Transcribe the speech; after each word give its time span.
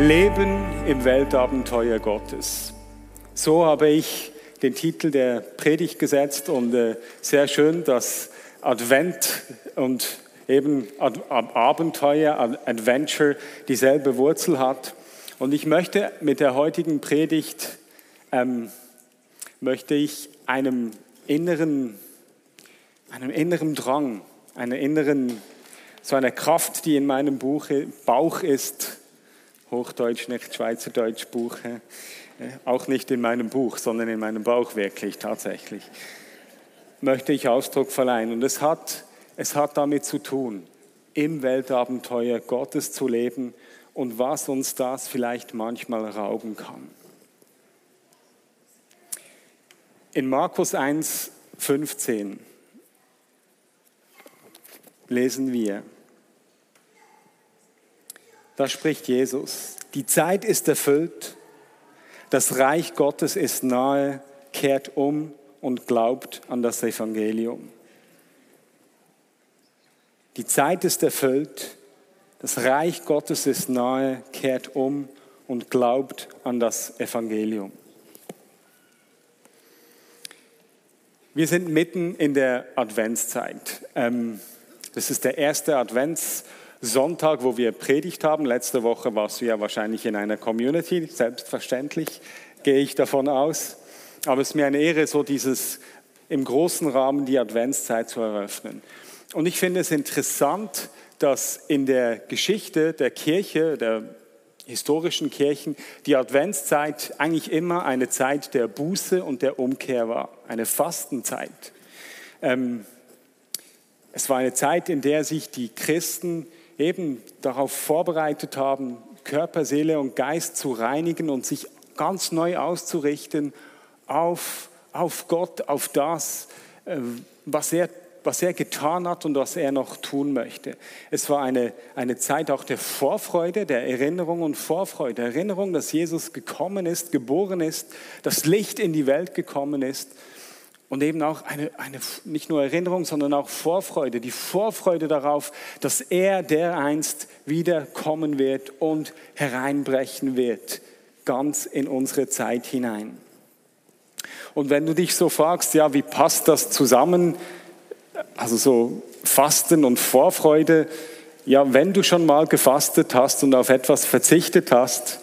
Leben 0.00 0.64
im 0.86 1.04
Weltabenteuer 1.04 1.98
Gottes. 1.98 2.72
So 3.34 3.66
habe 3.66 3.88
ich 3.88 4.32
den 4.62 4.74
Titel 4.74 5.10
der 5.10 5.40
Predigt 5.40 5.98
gesetzt 5.98 6.48
und 6.48 6.72
äh, 6.72 6.96
sehr 7.20 7.48
schön, 7.48 7.84
dass 7.84 8.30
Advent 8.62 9.42
und 9.76 10.20
eben 10.48 10.88
Abenteuer, 11.28 12.58
Adventure 12.64 13.36
dieselbe 13.68 14.16
Wurzel 14.16 14.58
hat. 14.58 14.94
Und 15.38 15.52
ich 15.52 15.66
möchte 15.66 16.12
mit 16.22 16.40
der 16.40 16.54
heutigen 16.54 17.02
Predigt 17.02 17.76
ähm, 18.32 18.70
möchte 19.60 19.94
ich 19.94 20.30
einem 20.46 20.92
inneren, 21.26 21.98
einem 23.10 23.28
inneren 23.28 23.74
Drang, 23.74 24.22
einer 24.54 24.78
inneren, 24.78 25.42
so 26.00 26.16
einer 26.16 26.30
Kraft, 26.30 26.86
die 26.86 26.96
in 26.96 27.04
meinem 27.04 27.36
Buch, 27.36 27.66
Bauch 28.06 28.42
ist, 28.42 28.99
Hochdeutsch, 29.70 30.28
nicht 30.28 30.54
Schweizerdeutsch 30.54 31.26
Buch, 31.28 31.56
äh, 31.64 31.80
auch 32.64 32.88
nicht 32.88 33.10
in 33.10 33.20
meinem 33.20 33.48
Buch, 33.48 33.78
sondern 33.78 34.08
in 34.08 34.18
meinem 34.18 34.42
Bauch 34.42 34.74
wirklich 34.74 35.18
tatsächlich, 35.18 35.82
möchte 37.00 37.32
ich 37.32 37.48
Ausdruck 37.48 37.92
verleihen. 37.92 38.32
Und 38.32 38.42
es 38.42 38.60
hat, 38.60 39.04
es 39.36 39.54
hat 39.54 39.76
damit 39.76 40.04
zu 40.04 40.18
tun, 40.18 40.66
im 41.14 41.42
Weltabenteuer 41.42 42.40
Gottes 42.40 42.92
zu 42.92 43.08
leben 43.08 43.54
und 43.94 44.18
was 44.18 44.48
uns 44.48 44.74
das 44.74 45.08
vielleicht 45.08 45.54
manchmal 45.54 46.04
rauben 46.08 46.56
kann. 46.56 46.88
In 50.12 50.28
Markus 50.28 50.74
1, 50.74 51.30
15 51.58 52.40
lesen 55.08 55.52
wir, 55.52 55.82
da 58.60 58.68
spricht 58.68 59.08
Jesus, 59.08 59.76
die 59.94 60.04
Zeit 60.04 60.44
ist 60.44 60.68
erfüllt, 60.68 61.34
das 62.28 62.58
Reich 62.58 62.92
Gottes 62.92 63.34
ist 63.34 63.62
nahe, 63.62 64.22
kehrt 64.52 64.98
um 64.98 65.32
und 65.62 65.86
glaubt 65.86 66.42
an 66.46 66.62
das 66.62 66.82
Evangelium. 66.82 67.70
Die 70.36 70.44
Zeit 70.44 70.84
ist 70.84 71.02
erfüllt, 71.02 71.78
das 72.40 72.58
Reich 72.58 73.06
Gottes 73.06 73.46
ist 73.46 73.70
nahe, 73.70 74.22
kehrt 74.32 74.76
um 74.76 75.08
und 75.48 75.70
glaubt 75.70 76.28
an 76.44 76.60
das 76.60 77.00
Evangelium. 77.00 77.72
Wir 81.32 81.46
sind 81.46 81.70
mitten 81.70 82.14
in 82.14 82.34
der 82.34 82.66
Adventszeit. 82.76 83.86
Ähm, 83.94 84.38
das 84.92 85.10
ist 85.10 85.24
der 85.24 85.38
erste 85.38 85.78
Adventszeit. 85.78 86.59
Sonntag, 86.82 87.42
wo 87.42 87.58
wir 87.58 87.72
Predigt 87.72 88.24
haben. 88.24 88.46
Letzte 88.46 88.82
Woche 88.82 89.14
warst 89.14 89.40
du 89.40 89.44
ja 89.44 89.60
wahrscheinlich 89.60 90.06
in 90.06 90.16
einer 90.16 90.38
Community, 90.38 91.06
selbstverständlich, 91.06 92.22
gehe 92.62 92.78
ich 92.78 92.94
davon 92.94 93.28
aus. 93.28 93.76
Aber 94.24 94.40
es 94.40 94.50
ist 94.50 94.54
mir 94.54 94.66
eine 94.66 94.78
Ehre, 94.78 95.06
so 95.06 95.22
dieses 95.22 95.80
im 96.30 96.44
großen 96.44 96.88
Rahmen 96.88 97.26
die 97.26 97.38
Adventszeit 97.38 98.08
zu 98.08 98.20
eröffnen. 98.20 98.82
Und 99.34 99.44
ich 99.44 99.58
finde 99.58 99.80
es 99.80 99.90
interessant, 99.90 100.88
dass 101.18 101.58
in 101.68 101.84
der 101.84 102.16
Geschichte 102.16 102.94
der 102.94 103.10
Kirche, 103.10 103.76
der 103.76 104.02
historischen 104.64 105.28
Kirchen, 105.28 105.76
die 106.06 106.16
Adventszeit 106.16 107.12
eigentlich 107.18 107.52
immer 107.52 107.84
eine 107.84 108.08
Zeit 108.08 108.54
der 108.54 108.68
Buße 108.68 109.22
und 109.22 109.42
der 109.42 109.58
Umkehr 109.58 110.08
war, 110.08 110.30
eine 110.48 110.64
Fastenzeit. 110.64 111.72
Ähm, 112.40 112.86
es 114.12 114.30
war 114.30 114.38
eine 114.38 114.54
Zeit, 114.54 114.88
in 114.88 115.02
der 115.02 115.24
sich 115.24 115.50
die 115.50 115.68
Christen 115.68 116.46
eben 116.80 117.22
darauf 117.40 117.72
vorbereitet 117.72 118.56
haben, 118.56 118.98
Körper, 119.24 119.64
Seele 119.64 120.00
und 120.00 120.16
Geist 120.16 120.56
zu 120.56 120.72
reinigen 120.72 121.30
und 121.30 121.46
sich 121.46 121.66
ganz 121.96 122.32
neu 122.32 122.56
auszurichten 122.56 123.52
auf, 124.06 124.70
auf 124.92 125.28
Gott, 125.28 125.68
auf 125.68 125.88
das, 125.88 126.48
äh, 126.84 126.96
was 127.44 127.72
er, 127.72 127.88
was 128.24 128.42
er 128.42 128.52
getan 128.52 129.06
hat 129.08 129.24
und 129.24 129.34
was 129.34 129.56
er 129.56 129.72
noch 129.72 129.96
tun 129.96 130.32
möchte. 130.32 130.76
Es 131.10 131.30
war 131.30 131.42
eine, 131.42 131.72
eine 131.94 132.16
Zeit 132.16 132.50
auch 132.50 132.64
der 132.64 132.78
Vorfreude, 132.78 133.66
der 133.66 133.86
Erinnerung 133.86 134.42
und 134.42 134.56
Vorfreude. 134.56 135.22
Erinnerung, 135.22 135.72
dass 135.72 135.92
Jesus 135.92 136.32
gekommen 136.32 136.86
ist, 136.86 137.12
geboren 137.12 137.60
ist, 137.60 137.94
das 138.22 138.44
Licht 138.46 138.78
in 138.78 138.92
die 138.92 139.06
Welt 139.06 139.34
gekommen 139.34 139.82
ist 139.82 140.10
und 140.90 141.04
eben 141.04 141.22
auch 141.22 141.42
eine, 141.42 141.70
eine, 141.78 142.00
nicht 142.24 142.50
nur 142.50 142.64
Erinnerung, 142.64 143.04
sondern 143.04 143.32
auch 143.32 143.48
Vorfreude, 143.48 144.20
die 144.20 144.32
Vorfreude 144.32 145.06
darauf, 145.06 145.52
dass 145.80 146.00
er 146.00 146.42
dereinst 146.42 147.28
wiederkommen 147.46 148.38
wird 148.38 148.72
und 148.80 149.14
hereinbrechen 149.34 150.36
wird, 150.36 150.82
ganz 151.24 151.64
in 151.64 151.86
unsere 151.86 152.28
Zeit 152.28 152.66
hinein. 152.66 153.16
Und 154.52 154.68
wenn 154.68 154.84
du 154.84 154.94
dich 154.94 155.14
so 155.14 155.28
fragst, 155.28 155.74
ja, 155.74 155.94
wie 155.94 156.02
passt 156.02 156.48
das 156.48 156.70
zusammen? 156.70 157.36
Also 158.36 158.56
so 158.56 159.02
Fasten 159.22 159.84
und 159.84 159.96
Vorfreude. 159.96 160.88
Ja, 161.46 161.72
wenn 161.72 161.92
du 161.92 162.02
schon 162.02 162.26
mal 162.26 162.48
gefastet 162.48 163.14
hast 163.14 163.44
und 163.44 163.54
auf 163.54 163.68
etwas 163.68 164.04
verzichtet 164.04 164.72
hast, 164.72 165.20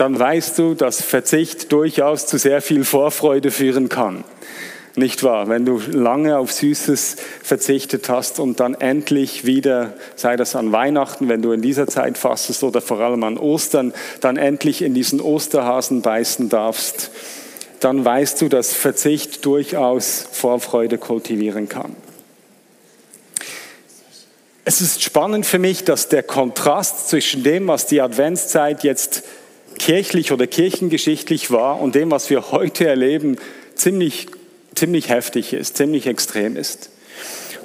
dann 0.00 0.18
weißt 0.18 0.58
du, 0.58 0.72
dass 0.72 1.02
Verzicht 1.02 1.72
durchaus 1.72 2.26
zu 2.26 2.38
sehr 2.38 2.62
viel 2.62 2.84
Vorfreude 2.84 3.50
führen 3.50 3.90
kann. 3.90 4.24
Nicht 4.96 5.22
wahr? 5.22 5.48
Wenn 5.48 5.66
du 5.66 5.78
lange 5.78 6.38
auf 6.38 6.52
Süßes 6.52 7.16
verzichtet 7.42 8.08
hast 8.08 8.40
und 8.40 8.60
dann 8.60 8.72
endlich 8.72 9.44
wieder, 9.44 9.92
sei 10.16 10.36
das 10.36 10.56
an 10.56 10.72
Weihnachten, 10.72 11.28
wenn 11.28 11.42
du 11.42 11.52
in 11.52 11.60
dieser 11.60 11.86
Zeit 11.86 12.16
fastest 12.16 12.64
oder 12.64 12.80
vor 12.80 12.98
allem 13.00 13.22
an 13.24 13.36
Ostern, 13.36 13.92
dann 14.22 14.38
endlich 14.38 14.80
in 14.80 14.94
diesen 14.94 15.20
Osterhasen 15.20 16.00
beißen 16.00 16.48
darfst, 16.48 17.10
dann 17.80 18.02
weißt 18.02 18.40
du, 18.40 18.48
dass 18.48 18.72
Verzicht 18.72 19.44
durchaus 19.44 20.26
Vorfreude 20.32 20.96
kultivieren 20.96 21.68
kann. 21.68 21.94
Es 24.64 24.80
ist 24.80 25.02
spannend 25.02 25.44
für 25.44 25.58
mich, 25.58 25.84
dass 25.84 26.08
der 26.08 26.22
Kontrast 26.22 27.10
zwischen 27.10 27.42
dem, 27.42 27.68
was 27.68 27.84
die 27.84 28.00
Adventszeit 28.00 28.82
jetzt 28.82 29.24
kirchlich 29.80 30.30
oder 30.30 30.46
kirchengeschichtlich 30.46 31.50
war 31.50 31.80
und 31.80 31.94
dem, 31.94 32.10
was 32.10 32.28
wir 32.28 32.52
heute 32.52 32.86
erleben, 32.86 33.38
ziemlich, 33.74 34.26
ziemlich 34.74 35.08
heftig 35.08 35.54
ist, 35.54 35.78
ziemlich 35.78 36.06
extrem 36.06 36.54
ist. 36.54 36.90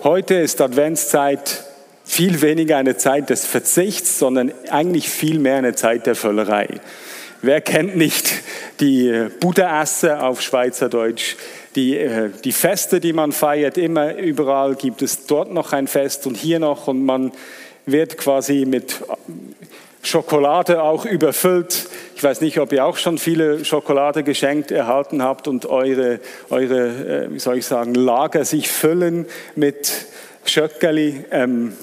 Heute 0.02 0.36
ist 0.36 0.62
Adventszeit 0.62 1.66
viel 2.06 2.42
weniger 2.42 2.78
eine 2.78 2.96
Zeit 2.96 3.30
des 3.30 3.46
Verzichts, 3.46 4.18
sondern 4.18 4.54
eigentlich 4.70 5.10
viel 5.10 5.40
mehr 5.40 5.58
eine 5.58 5.76
Zeit 5.76 6.06
der 6.06 6.16
Völlerei. 6.16 6.68
Wer 7.42 7.60
kennt 7.60 7.98
nicht 7.98 8.32
die 8.80 9.28
Buddha-Asse 9.42 10.22
auf 10.24 10.42
Schweizerdeutsch? 10.42 11.36
Die, 11.76 11.98
äh, 11.98 12.30
die 12.46 12.54
Feste, 12.54 13.02
die 13.02 13.12
man 13.12 13.34
feiert, 13.34 13.78
immer 13.78 14.16
überall 14.16 14.76
gibt 14.76 15.02
es 15.02 15.26
dort 15.26 15.52
noch 15.52 15.74
ein 15.74 15.88
Fest 15.88 16.26
und 16.28 16.36
hier 16.38 16.60
noch 16.60 16.88
und 16.88 17.04
man 17.04 17.34
wird 17.86 18.18
quasi 18.18 18.66
mit 18.66 19.02
Schokolade 20.02 20.82
auch 20.82 21.06
überfüllt. 21.06 21.88
Ich 22.16 22.24
weiß 22.24 22.40
nicht, 22.40 22.62
ob 22.62 22.72
ihr 22.72 22.86
auch 22.86 22.96
schon 22.96 23.18
viele 23.18 23.66
Schokolade 23.66 24.24
geschenkt 24.24 24.72
erhalten 24.72 25.22
habt 25.22 25.50
und 25.50 25.66
eure, 25.66 26.22
eure 26.50 27.26
äh, 27.26 27.34
wie 27.34 27.40
soll 27.40 27.58
ich 27.58 27.66
sagen, 27.66 27.94
Lager 27.94 28.46
sich 28.46 28.70
füllen 28.70 29.26
mit 29.58 29.92
Schöckerli. 30.46 31.26
Ähm, 31.30 31.74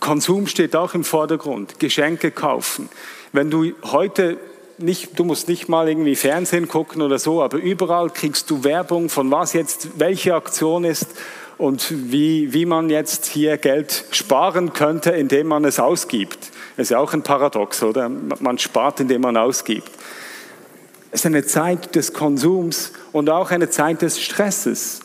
Konsum 0.00 0.46
steht 0.46 0.74
auch 0.74 0.94
im 0.94 1.04
Vordergrund, 1.04 1.78
Geschenke 1.78 2.30
kaufen. 2.30 2.88
Wenn 3.34 3.50
du 3.50 3.72
heute 3.84 4.38
nicht, 4.78 5.18
du 5.18 5.24
musst 5.24 5.48
nicht 5.48 5.68
mal 5.68 5.86
irgendwie 5.86 6.16
Fernsehen 6.16 6.68
gucken 6.68 7.02
oder 7.02 7.18
so, 7.18 7.42
aber 7.42 7.58
überall 7.58 8.08
kriegst 8.08 8.48
du 8.48 8.64
Werbung 8.64 9.10
von 9.10 9.30
was 9.30 9.52
jetzt, 9.52 9.98
welche 9.98 10.34
Aktion 10.34 10.84
ist 10.84 11.08
und 11.58 11.92
wie, 12.10 12.54
wie 12.54 12.64
man 12.64 12.88
jetzt 12.88 13.26
hier 13.26 13.58
Geld 13.58 14.04
sparen 14.10 14.72
könnte, 14.72 15.10
indem 15.10 15.48
man 15.48 15.66
es 15.66 15.78
ausgibt. 15.78 16.50
Das 16.78 16.84
ist 16.84 16.90
ja 16.90 17.00
auch 17.00 17.12
ein 17.12 17.22
Paradox, 17.22 17.82
oder? 17.82 18.08
Man 18.08 18.56
spart, 18.56 19.00
indem 19.00 19.22
man 19.22 19.36
ausgibt. 19.36 19.90
Es 21.10 21.22
ist 21.22 21.26
eine 21.26 21.44
Zeit 21.44 21.96
des 21.96 22.12
Konsums 22.12 22.92
und 23.10 23.28
auch 23.30 23.50
eine 23.50 23.68
Zeit 23.68 24.00
des 24.00 24.20
Stresses. 24.20 25.00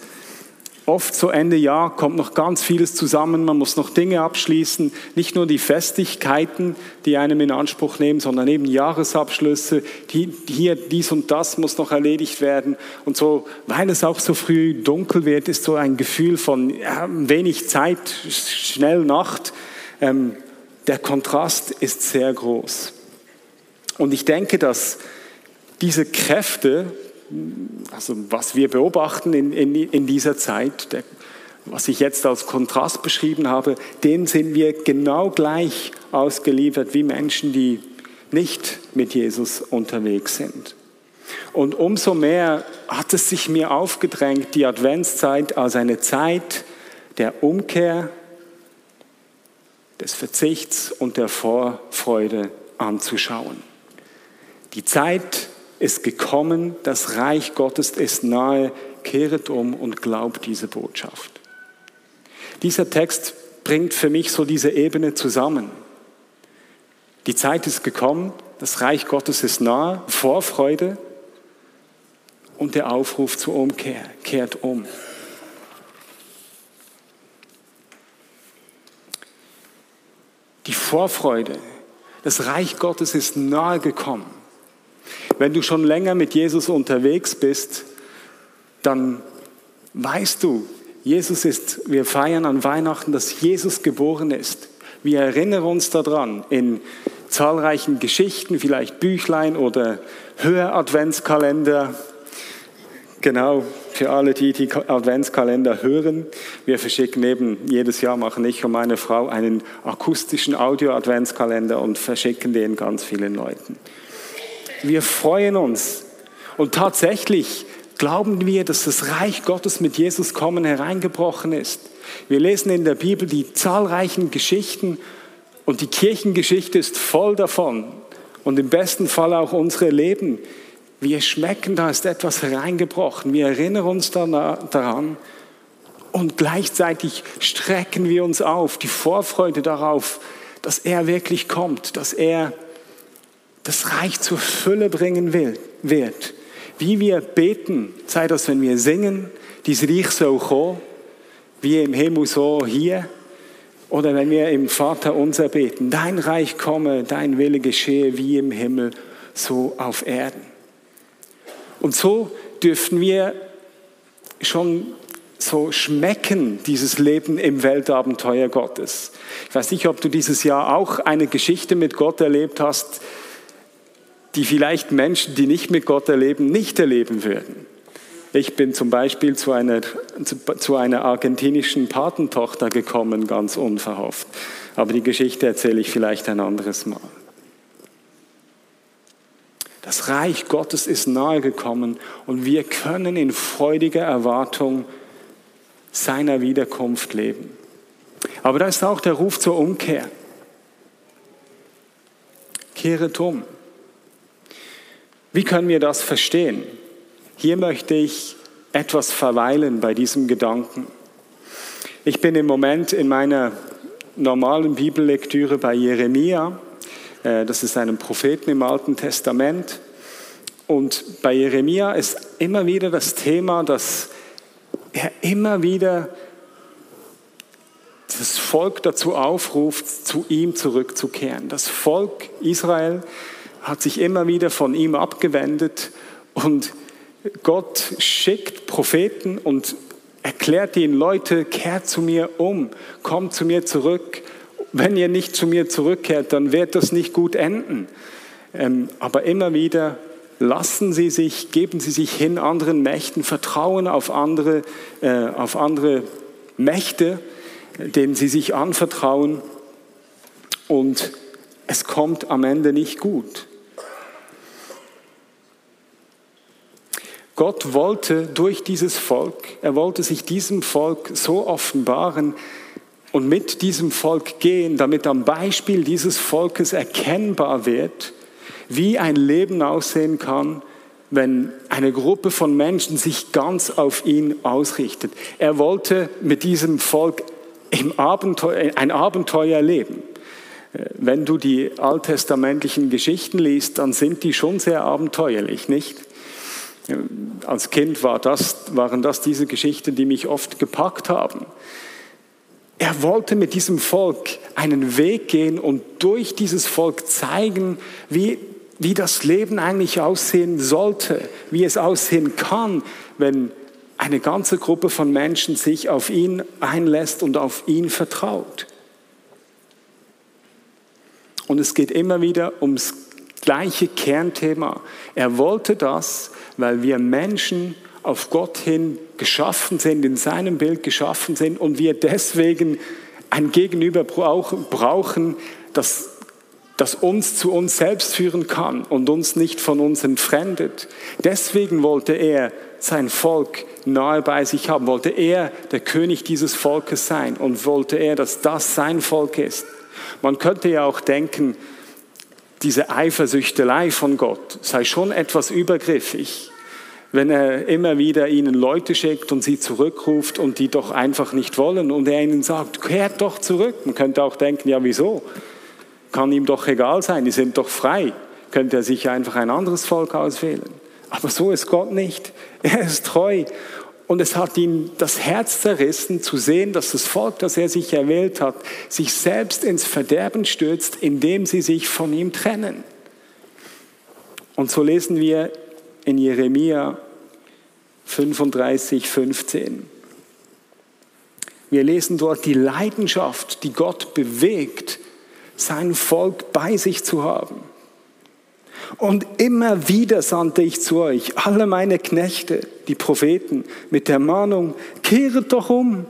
oft 0.86 1.16
so 1.16 1.30
Ende 1.30 1.56
Jahr 1.56 1.96
kommt 1.96 2.16
noch 2.16 2.36
ganz 2.36 2.62
vieles 2.62 2.94
zusammen, 2.94 3.44
man 3.44 3.58
muss 3.58 3.76
noch 3.76 3.90
Dinge 3.90 4.22
abschließen, 4.22 4.92
nicht 5.16 5.34
nur 5.34 5.48
die 5.48 5.58
Festigkeiten, 5.58 6.76
die 7.06 7.18
einem 7.18 7.42
in 7.42 7.50
Anspruch 7.50 7.98
nehmen, 7.98 8.20
sondern 8.20 8.48
eben 8.50 8.66
Jahresabschlüsse, 8.66 9.82
die, 10.12 10.32
hier 10.48 10.76
dies 10.76 11.12
und 11.12 11.32
das 11.32 11.58
muss 11.58 11.80
noch 11.80 11.92
erledigt 11.92 12.40
werden 12.40 12.78
und 13.04 13.18
so, 13.18 13.48
weil 13.66 13.90
es 13.90 14.04
auch 14.04 14.20
so 14.20 14.36
früh 14.36 14.76
dunkel 14.76 15.26
wird, 15.26 15.48
ist 15.48 15.64
so 15.64 15.74
ein 15.74 15.98
Gefühl 15.98 16.38
von 16.38 16.70
ja, 16.70 17.08
wenig 17.10 17.68
Zeit, 17.68 18.14
schnell 18.30 19.06
Nacht. 19.06 19.54
Ähm, 20.02 20.36
der 20.88 21.00
Kontrast 21.00 21.72
ist 21.72 22.02
sehr 22.02 22.34
groß. 22.34 22.94
Und 23.98 24.14
ich 24.14 24.26
denke, 24.26 24.58
dass 24.58 24.98
diese 25.82 26.06
Kräfte, 26.06 26.92
also 27.92 28.16
was 28.30 28.56
wir 28.56 28.70
beobachten 28.70 29.34
in, 29.34 29.54
in, 29.54 29.76
in 29.76 30.08
dieser 30.08 30.38
Zeit, 30.38 30.92
der, 30.94 31.04
was 31.66 31.88
ich 31.88 32.00
jetzt 32.00 32.26
als 32.26 32.46
Kontrast 32.46 33.04
beschrieben 33.04 33.48
habe, 33.48 33.76
dem 34.04 34.28
sind 34.28 34.54
wir 34.54 34.74
genau 34.84 35.30
gleich 35.30 35.92
ausgeliefert 36.12 36.94
wie 36.94 37.04
Menschen, 37.04 37.54
die 37.54 37.80
nicht 38.32 38.80
mit 38.94 39.14
Jesus 39.14 39.62
unterwegs 39.62 40.38
sind. 40.38 40.76
Und 41.54 41.76
umso 41.76 42.14
mehr 42.14 42.66
hat 42.88 43.14
es 43.14 43.30
sich 43.30 43.48
mir 43.48 43.72
aufgedrängt, 43.72 44.56
die 44.56 44.66
Adventszeit 44.66 45.58
als 45.58 45.76
eine 45.76 46.00
Zeit 46.00 46.66
der 47.18 47.44
Umkehr, 47.44 48.10
des 50.00 50.14
Verzichts 50.14 50.92
und 50.92 51.18
der 51.18 51.28
Vorfreude 51.28 52.52
anzuschauen. 52.78 53.62
Die 54.74 54.84
Zeit 54.84 55.48
ist 55.80 56.04
gekommen, 56.04 56.76
das 56.84 57.18
Reich 57.18 57.56
Gottes 57.56 57.92
ist 57.92 58.24
nahe, 58.24 58.72
kehret 59.04 59.50
um 59.50 59.74
und 59.74 60.02
glaubt 60.02 60.46
diese 60.46 60.68
Botschaft. 60.68 61.32
Dieser 62.62 62.90
Text 62.90 63.34
bringt 63.64 63.94
für 63.94 64.10
mich 64.10 64.32
so 64.32 64.46
diese 64.46 64.72
Ebene 64.72 65.14
zusammen. 65.14 65.70
Die 67.28 67.36
Zeit 67.36 67.68
ist 67.68 67.84
gekommen, 67.84 68.34
das 68.60 68.82
Reich 68.82 69.06
Gottes 69.06 69.44
ist 69.44 69.62
nahe, 69.62 70.02
Vorfreude 70.08 70.98
und 72.58 72.76
der 72.76 72.92
Aufruf 72.92 73.38
zur 73.38 73.56
Umkehr, 73.56 74.10
kehrt 74.24 74.64
um. 74.64 74.86
Die 80.66 80.74
Vorfreude, 80.74 81.58
das 82.24 82.46
Reich 82.46 82.78
Gottes 82.78 83.16
ist 83.16 83.36
nahe 83.36 83.80
gekommen. 83.80 84.26
Wenn 85.38 85.54
du 85.54 85.62
schon 85.62 85.84
länger 85.84 86.16
mit 86.16 86.34
Jesus 86.34 86.70
unterwegs 86.70 87.36
bist, 87.36 87.84
dann 88.82 89.22
weißt 89.94 90.42
du, 90.44 90.66
Jesus 91.04 91.44
ist, 91.44 91.82
wir 91.90 92.06
feiern 92.06 92.46
an 92.46 92.64
Weihnachten, 92.64 93.12
dass 93.12 93.42
Jesus 93.42 93.84
geboren 93.84 94.32
ist. 94.32 94.70
Wir 95.04 95.20
erinnern 95.20 95.64
uns 95.64 95.90
daran 95.90 96.46
in 96.50 96.80
zahlreichen 97.28 98.00
Geschichten, 98.00 98.58
vielleicht 98.60 99.02
Büchlein 99.02 99.58
oder 99.58 100.00
Hör-Adventskalender. 100.38 101.94
Genau, 103.20 103.66
für 103.94 104.10
alle, 104.10 104.34
die 104.34 104.54
die 104.54 104.72
Adventskalender 104.72 105.82
hören. 105.82 106.26
Wir 106.66 106.80
verschicken 106.80 107.24
eben, 107.24 107.58
jedes 107.70 108.02
Jahr 108.02 108.18
machen 108.18 108.46
ich 108.46 108.66
und 108.66 108.72
meine 108.72 108.98
Frau 108.98 109.28
einen 109.28 109.64
akustischen 109.84 110.56
Audio-Adventskalender 110.56 111.82
und 111.82 111.98
verschicken 111.98 112.54
den 112.54 112.76
ganz 112.76 113.04
vielen 113.04 113.36
Leuten. 113.36 113.78
Wir 114.84 115.02
freuen 115.02 115.56
uns. 115.56 116.06
Und 116.58 116.74
tatsächlich 116.74 117.66
glauben 117.98 118.46
wir, 118.46 118.66
dass 118.66 118.86
das 118.86 119.10
Reich 119.10 119.44
Gottes 119.44 119.80
mit 119.80 119.98
Jesus 119.98 120.34
kommen 120.34 120.66
hereingebrochen 120.66 121.54
ist. 121.54 121.80
Wir 122.28 122.40
lesen 122.40 122.72
in 122.72 122.86
der 122.86 122.96
Bibel 122.96 123.28
die 123.28 123.54
zahlreichen 123.54 124.30
Geschichten 124.30 124.98
und 125.66 125.82
die 125.82 125.88
Kirchengeschichte 125.88 126.78
ist 126.78 126.98
voll 126.98 127.36
davon. 127.36 127.86
Und 128.44 128.60
im 128.60 128.70
besten 128.70 129.08
Fall 129.08 129.34
auch 129.34 129.54
unsere 129.54 129.90
Leben. 129.90 130.40
Wir 131.04 131.20
schmecken, 131.20 131.76
da 131.76 131.90
ist 131.90 132.06
etwas 132.06 132.42
hereingebrochen. 132.42 133.34
Wir 133.34 133.48
erinnern 133.48 133.86
uns 133.86 134.10
daran 134.12 135.18
und 136.14 136.38
gleichzeitig 136.38 137.26
strecken 137.40 138.08
wir 138.08 138.24
uns 138.24 138.42
auf, 138.42 138.78
die 138.78 138.88
Vorfreude 138.88 139.62
darauf, 139.62 140.22
dass 140.62 140.80
er 140.80 141.06
wirklich 141.06 141.50
kommt, 141.50 141.98
dass 141.98 142.14
er 142.14 142.54
das 143.64 143.92
Reich 143.92 144.22
zur 144.22 144.38
Fülle 144.38 144.90
bringen 144.90 145.34
will, 145.34 145.60
wird. 145.82 146.34
Wie 146.80 147.02
wir 147.02 147.20
beten, 147.20 147.94
sei 148.08 148.28
das, 148.28 148.48
wenn 148.48 148.62
wir 148.62 148.78
singen, 148.78 149.30
dies 149.66 149.84
Reich 149.84 150.10
soll 150.10 150.38
kommen, 150.38 150.80
wie 151.62 151.82
im 151.82 151.94
Himmel 151.94 152.28
so 152.28 152.66
hier, 152.66 153.10
oder 153.90 154.16
wenn 154.16 154.30
wir 154.30 154.50
im 154.50 154.70
Vater 154.70 155.16
unser 155.16 155.50
beten, 155.50 155.90
dein 155.90 156.18
Reich 156.18 156.58
komme, 156.58 157.04
dein 157.04 157.38
Wille 157.38 157.60
geschehe 157.60 158.18
wie 158.18 158.38
im 158.38 158.52
Himmel, 158.52 158.92
so 159.34 159.76
auf 159.78 160.08
Erden. 160.08 160.53
Und 161.84 161.94
so 161.94 162.32
dürfen 162.64 163.02
wir 163.02 163.36
schon 164.42 164.88
so 165.38 165.74
schmecken, 165.74 166.60
dieses 166.66 166.98
Leben 166.98 167.38
im 167.38 167.62
Weltabenteuer 167.62 168.48
Gottes. 168.48 169.12
Ich 169.50 169.54
weiß 169.54 169.70
nicht, 169.72 169.86
ob 169.88 170.00
du 170.00 170.08
dieses 170.08 170.46
Jahr 170.46 170.78
auch 170.78 171.00
eine 171.00 171.28
Geschichte 171.28 171.76
mit 171.76 171.96
Gott 171.96 172.22
erlebt 172.22 172.62
hast, 172.62 173.02
die 174.36 174.46
vielleicht 174.46 174.94
Menschen, 174.94 175.36
die 175.36 175.46
nicht 175.46 175.72
mit 175.72 175.86
Gott 175.86 176.08
erleben, 176.08 176.46
nicht 176.46 176.80
erleben 176.80 177.26
würden. 177.26 177.66
Ich 178.32 178.56
bin 178.56 178.74
zum 178.74 178.90
Beispiel 178.90 179.36
zu 179.36 179.52
einer, 179.52 179.82
zu 180.58 180.78
einer 180.78 181.04
argentinischen 181.04 181.90
Patentochter 181.90 182.70
gekommen, 182.70 183.28
ganz 183.28 183.58
unverhofft. 183.58 184.28
Aber 184.78 184.94
die 184.94 185.04
Geschichte 185.04 185.48
erzähle 185.48 185.82
ich 185.82 185.92
vielleicht 185.92 186.30
ein 186.30 186.40
anderes 186.40 186.86
Mal. 186.86 187.02
Das 189.84 190.08
Reich 190.08 190.48
Gottes 190.48 190.88
ist 190.88 191.08
nahe 191.08 191.42
gekommen 191.42 192.00
und 192.26 192.46
wir 192.46 192.64
können 192.64 193.18
in 193.18 193.32
freudiger 193.32 194.02
Erwartung 194.02 194.86
seiner 195.92 196.40
Wiederkunft 196.40 197.14
leben. 197.14 197.56
Aber 198.44 198.60
da 198.60 198.68
ist 198.68 198.82
auch 198.82 199.02
der 199.02 199.14
Ruf 199.14 199.40
zur 199.40 199.58
Umkehr. 199.58 200.10
Kehret 202.76 203.20
um. 203.20 203.44
Wie 205.34 205.44
können 205.44 205.68
wir 205.68 205.82
das 205.82 206.02
verstehen? 206.02 206.64
Hier 207.36 207.58
möchte 207.58 207.94
ich 207.94 208.38
etwas 208.72 209.12
verweilen 209.12 209.82
bei 209.82 209.94
diesem 209.94 210.28
Gedanken. 210.28 210.88
Ich 212.06 212.22
bin 212.22 212.36
im 212.36 212.46
Moment 212.46 212.94
in 212.94 213.10
meiner 213.10 213.52
normalen 214.16 214.76
Bibellektüre 214.76 215.58
bei 215.58 215.74
Jeremia. 215.74 216.58
Äh, 217.24 217.46
das 217.46 217.64
ist 217.64 217.78
einem 217.78 217.98
Propheten 217.98 218.50
im 218.50 218.62
Alten 218.62 218.96
Testament. 218.96 219.80
Und 220.68 221.22
bei 221.22 221.34
Jeremia 221.34 221.94
ist 221.94 222.18
immer 222.40 222.66
wieder 222.66 222.90
das 222.90 223.16
Thema, 223.16 223.64
dass 223.64 224.10
er 224.94 225.12
immer 225.22 225.62
wieder 225.64 226.10
das 228.08 228.38
Volk 228.38 228.84
dazu 228.84 229.16
aufruft, 229.16 229.88
zu 229.88 230.26
ihm 230.30 230.56
zurückzukehren. 230.56 231.50
Das 231.50 231.68
Volk 231.68 232.30
Israel 232.42 233.02
hat 233.62 233.82
sich 233.82 234.00
immer 234.00 234.28
wieder 234.28 234.50
von 234.50 234.76
ihm 234.76 234.96
abgewendet 234.96 235.92
und 236.34 236.74
Gott 237.42 237.94
schickt 238.00 238.68
Propheten 238.68 239.38
und 239.38 239.76
erklärt 240.22 240.76
ihnen, 240.78 240.94
Leute, 240.94 241.46
kehrt 241.46 241.88
zu 241.88 242.02
mir 242.02 242.30
um, 242.38 242.70
kommt 243.02 243.34
zu 243.34 243.46
mir 243.46 243.66
zurück. 243.66 244.22
Wenn 244.76 244.98
ihr 244.98 245.08
nicht 245.08 245.36
zu 245.36 245.46
mir 245.46 245.70
zurückkehrt, 245.70 246.34
dann 246.34 246.52
wird 246.52 246.74
das 246.74 246.92
nicht 246.92 247.14
gut 247.14 247.36
enden. 247.36 247.88
Ähm, 248.56 248.90
aber 248.98 249.24
immer 249.24 249.54
wieder 249.54 249.98
lassen 250.40 250.94
Sie 250.94 251.12
sich, 251.12 251.52
geben 251.52 251.80
Sie 251.80 251.92
sich 251.92 252.12
hin 252.12 252.40
anderen 252.40 252.82
Mächten, 252.82 253.24
vertrauen 253.24 253.88
auf 253.88 254.10
andere, 254.10 254.64
äh, 255.02 255.28
auf 255.28 255.56
andere 255.56 256.04
Mächte, 256.58 257.20
denen 257.78 258.16
Sie 258.16 258.28
sich 258.28 258.56
anvertrauen 258.56 259.42
und 260.68 261.12
es 261.68 261.84
kommt 261.84 262.32
am 262.32 262.44
Ende 262.44 262.74
nicht 262.74 263.00
gut. 263.00 263.48
Gott 267.36 267.74
wollte 267.74 268.28
durch 268.28 268.64
dieses 268.64 268.98
Volk, 268.98 269.36
er 269.62 269.76
wollte 269.76 270.02
sich 270.02 270.24
diesem 270.24 270.64
Volk 270.64 271.12
so 271.14 271.48
offenbaren 271.48 272.34
und 273.14 273.30
mit 273.30 273.62
diesem 273.62 273.92
Volk 273.92 274.40
gehen, 274.40 274.76
damit 274.76 275.08
am 275.08 275.24
Beispiel 275.24 275.84
dieses 275.84 276.18
Volkes 276.18 276.74
erkennbar 276.74 277.66
wird, 277.66 278.12
wie 278.68 278.98
ein 279.00 279.16
Leben 279.16 279.62
aussehen 279.62 280.18
kann, 280.18 280.64
wenn 281.12 281.52
eine 281.70 281.92
Gruppe 281.92 282.32
von 282.32 282.58
Menschen 282.58 282.98
sich 282.98 283.32
ganz 283.32 283.70
auf 283.70 284.06
ihn 284.08 284.36
ausrichtet. 284.42 285.14
Er 285.38 285.60
wollte 285.60 286.10
mit 286.22 286.42
diesem 286.42 286.80
Volk 286.80 287.22
im 287.70 287.98
Abenteuer, 288.00 288.72
ein 288.76 288.90
Abenteuer 288.90 289.62
leben. 289.62 290.02
Wenn 290.96 291.24
du 291.24 291.38
die 291.38 291.72
alttestamentlichen 291.78 292.90
Geschichten 292.90 293.38
liest, 293.38 293.78
dann 293.78 293.94
sind 293.94 294.24
die 294.24 294.34
schon 294.34 294.60
sehr 294.60 294.82
abenteuerlich, 294.82 295.70
nicht? 295.70 295.98
Als 297.46 297.70
Kind 297.70 298.02
war 298.02 298.18
das, 298.18 298.76
waren 298.76 299.04
das 299.04 299.22
diese 299.22 299.46
Geschichten, 299.46 299.94
die 299.94 300.06
mich 300.06 300.26
oft 300.28 300.58
gepackt 300.58 301.10
haben. 301.10 301.46
Er 302.84 303.02
wollte 303.02 303.38
mit 303.38 303.54
diesem 303.54 303.80
Volk 303.80 304.32
einen 304.56 304.98
Weg 304.98 305.30
gehen 305.30 305.58
und 305.58 305.82
durch 306.00 306.36
dieses 306.36 306.68
Volk 306.68 307.08
zeigen, 307.08 307.78
wie, 308.10 308.40
wie 308.78 308.94
das 308.94 309.24
Leben 309.24 309.58
eigentlich 309.58 310.02
aussehen 310.02 310.60
sollte, 310.60 311.30
wie 311.50 311.64
es 311.64 311.78
aussehen 311.78 312.36
kann, 312.36 312.84
wenn 313.18 313.54
eine 313.98 314.20
ganze 314.20 314.58
Gruppe 314.58 314.90
von 314.90 315.14
Menschen 315.14 315.56
sich 315.56 315.88
auf 315.88 316.10
ihn 316.10 316.44
einlässt 316.60 317.24
und 317.24 317.38
auf 317.38 317.64
ihn 317.68 317.90
vertraut. 317.90 318.68
Und 321.48 321.62
es 321.62 321.76
geht 321.76 321.90
immer 321.90 322.20
wieder 322.20 322.52
ums 322.62 322.96
gleiche 323.40 323.88
Kernthema. 323.88 324.82
Er 325.16 325.38
wollte 325.38 325.78
das, 325.78 326.32
weil 326.58 326.84
wir 326.84 327.00
Menschen 327.00 327.76
auf 328.04 328.30
Gott 328.30 328.58
hin 328.58 329.00
geschaffen 329.18 329.80
sind, 329.80 330.04
in 330.06 330.18
seinem 330.18 330.58
Bild 330.58 330.84
geschaffen 330.84 331.36
sind 331.36 331.60
und 331.60 331.80
wir 331.80 331.94
deswegen 331.94 332.78
ein 333.30 333.52
Gegenüber 333.52 334.04
brauchen, 334.04 335.36
das, 335.74 336.10
das 336.78 336.96
uns 336.96 337.38
zu 337.38 337.52
uns 337.52 337.78
selbst 337.78 338.16
führen 338.16 338.48
kann 338.48 338.84
und 338.84 339.10
uns 339.10 339.36
nicht 339.36 339.60
von 339.60 339.80
uns 339.80 340.04
entfremdet. 340.04 340.88
Deswegen 341.24 341.82
wollte 341.82 342.14
er 342.14 342.52
sein 342.80 343.10
Volk 343.10 343.66
nahe 343.86 344.22
bei 344.22 344.46
sich 344.46 344.70
haben, 344.70 344.86
wollte 344.88 345.10
er 345.10 345.52
der 345.72 345.80
König 345.80 346.24
dieses 346.24 346.54
Volkes 346.54 347.08
sein 347.08 347.38
und 347.38 347.66
wollte 347.66 347.96
er, 347.96 348.16
dass 348.16 348.42
das 348.42 348.76
sein 348.76 349.02
Volk 349.02 349.38
ist. 349.38 349.66
Man 350.22 350.38
könnte 350.38 350.70
ja 350.70 350.86
auch 350.86 351.00
denken, 351.00 351.56
diese 352.62 352.90
Eifersüchtelei 352.90 353.92
von 353.92 354.18
Gott 354.18 354.60
sei 354.62 354.84
schon 354.84 355.12
etwas 355.12 355.52
übergriffig, 355.52 356.52
wenn 357.14 357.30
er 357.30 357.68
immer 357.68 358.00
wieder 358.00 358.28
ihnen 358.28 358.56
Leute 358.56 358.96
schickt 358.96 359.32
und 359.32 359.44
sie 359.44 359.60
zurückruft 359.60 360.40
und 360.40 360.58
die 360.58 360.68
doch 360.68 360.90
einfach 360.90 361.32
nicht 361.32 361.60
wollen 361.60 361.92
und 361.92 362.08
er 362.08 362.24
ihnen 362.24 362.42
sagt, 362.42 362.82
kehrt 362.82 363.22
doch 363.22 363.38
zurück. 363.38 363.86
Man 363.86 363.94
könnte 363.94 364.24
auch 364.24 364.36
denken, 364.36 364.68
ja 364.68 364.84
wieso? 364.84 365.22
Kann 366.12 366.32
ihm 366.32 366.48
doch 366.48 366.68
egal 366.68 367.04
sein, 367.04 367.24
die 367.24 367.32
sind 367.32 367.60
doch 367.60 367.70
frei. 367.70 368.14
Könnte 368.50 368.78
er 368.78 368.84
sich 368.84 369.10
einfach 369.10 369.36
ein 369.36 369.52
anderes 369.52 369.86
Volk 369.86 370.16
auswählen. 370.16 370.64
Aber 371.12 371.30
so 371.30 371.52
ist 371.52 371.68
Gott 371.68 371.92
nicht. 371.92 372.34
Er 372.64 372.82
ist 372.82 373.06
treu 373.06 373.46
und 374.08 374.20
es 374.20 374.36
hat 374.36 374.58
ihn 374.58 374.90
das 374.98 375.20
Herz 375.20 375.62
zerrissen 375.62 376.24
zu 376.24 376.38
sehen, 376.38 376.74
dass 376.74 376.94
das 376.94 377.06
Volk, 377.06 377.38
das 377.40 377.58
er 377.58 377.70
sich 377.70 377.94
erwählt 377.94 378.42
hat, 378.42 378.56
sich 378.90 379.14
selbst 379.14 379.64
ins 379.64 379.86
Verderben 379.86 380.46
stürzt, 380.46 380.98
indem 381.00 381.46
sie 381.46 381.62
sich 381.62 381.88
von 381.88 382.12
ihm 382.12 382.32
trennen. 382.32 382.84
Und 384.56 384.72
so 384.72 384.82
lesen 384.82 385.18
wir 385.20 385.52
in 386.06 386.18
Jeremia 386.18 386.98
35, 388.06 389.08
15. 389.08 389.90
Wir 391.70 391.84
lesen 391.84 392.18
dort 392.18 392.46
die 392.46 392.54
Leidenschaft, 392.54 393.64
die 393.64 393.74
Gott 393.74 394.14
bewegt, 394.14 395.00
sein 395.56 395.96
Volk 395.96 396.52
bei 396.52 396.78
sich 396.78 397.04
zu 397.04 397.24
haben. 397.24 397.56
Und 398.98 399.26
immer 399.38 399.88
wieder 399.88 400.22
sandte 400.22 400.62
ich 400.62 400.82
zu 400.82 400.98
euch 401.00 401.38
alle 401.38 401.66
meine 401.66 402.00
Knechte, 402.00 402.68
die 402.88 402.96
Propheten, 402.96 403.64
mit 403.90 404.08
der 404.08 404.20
Mahnung, 404.20 404.76
kehret 405.02 405.52
doch 405.52 405.70
um, 405.70 406.06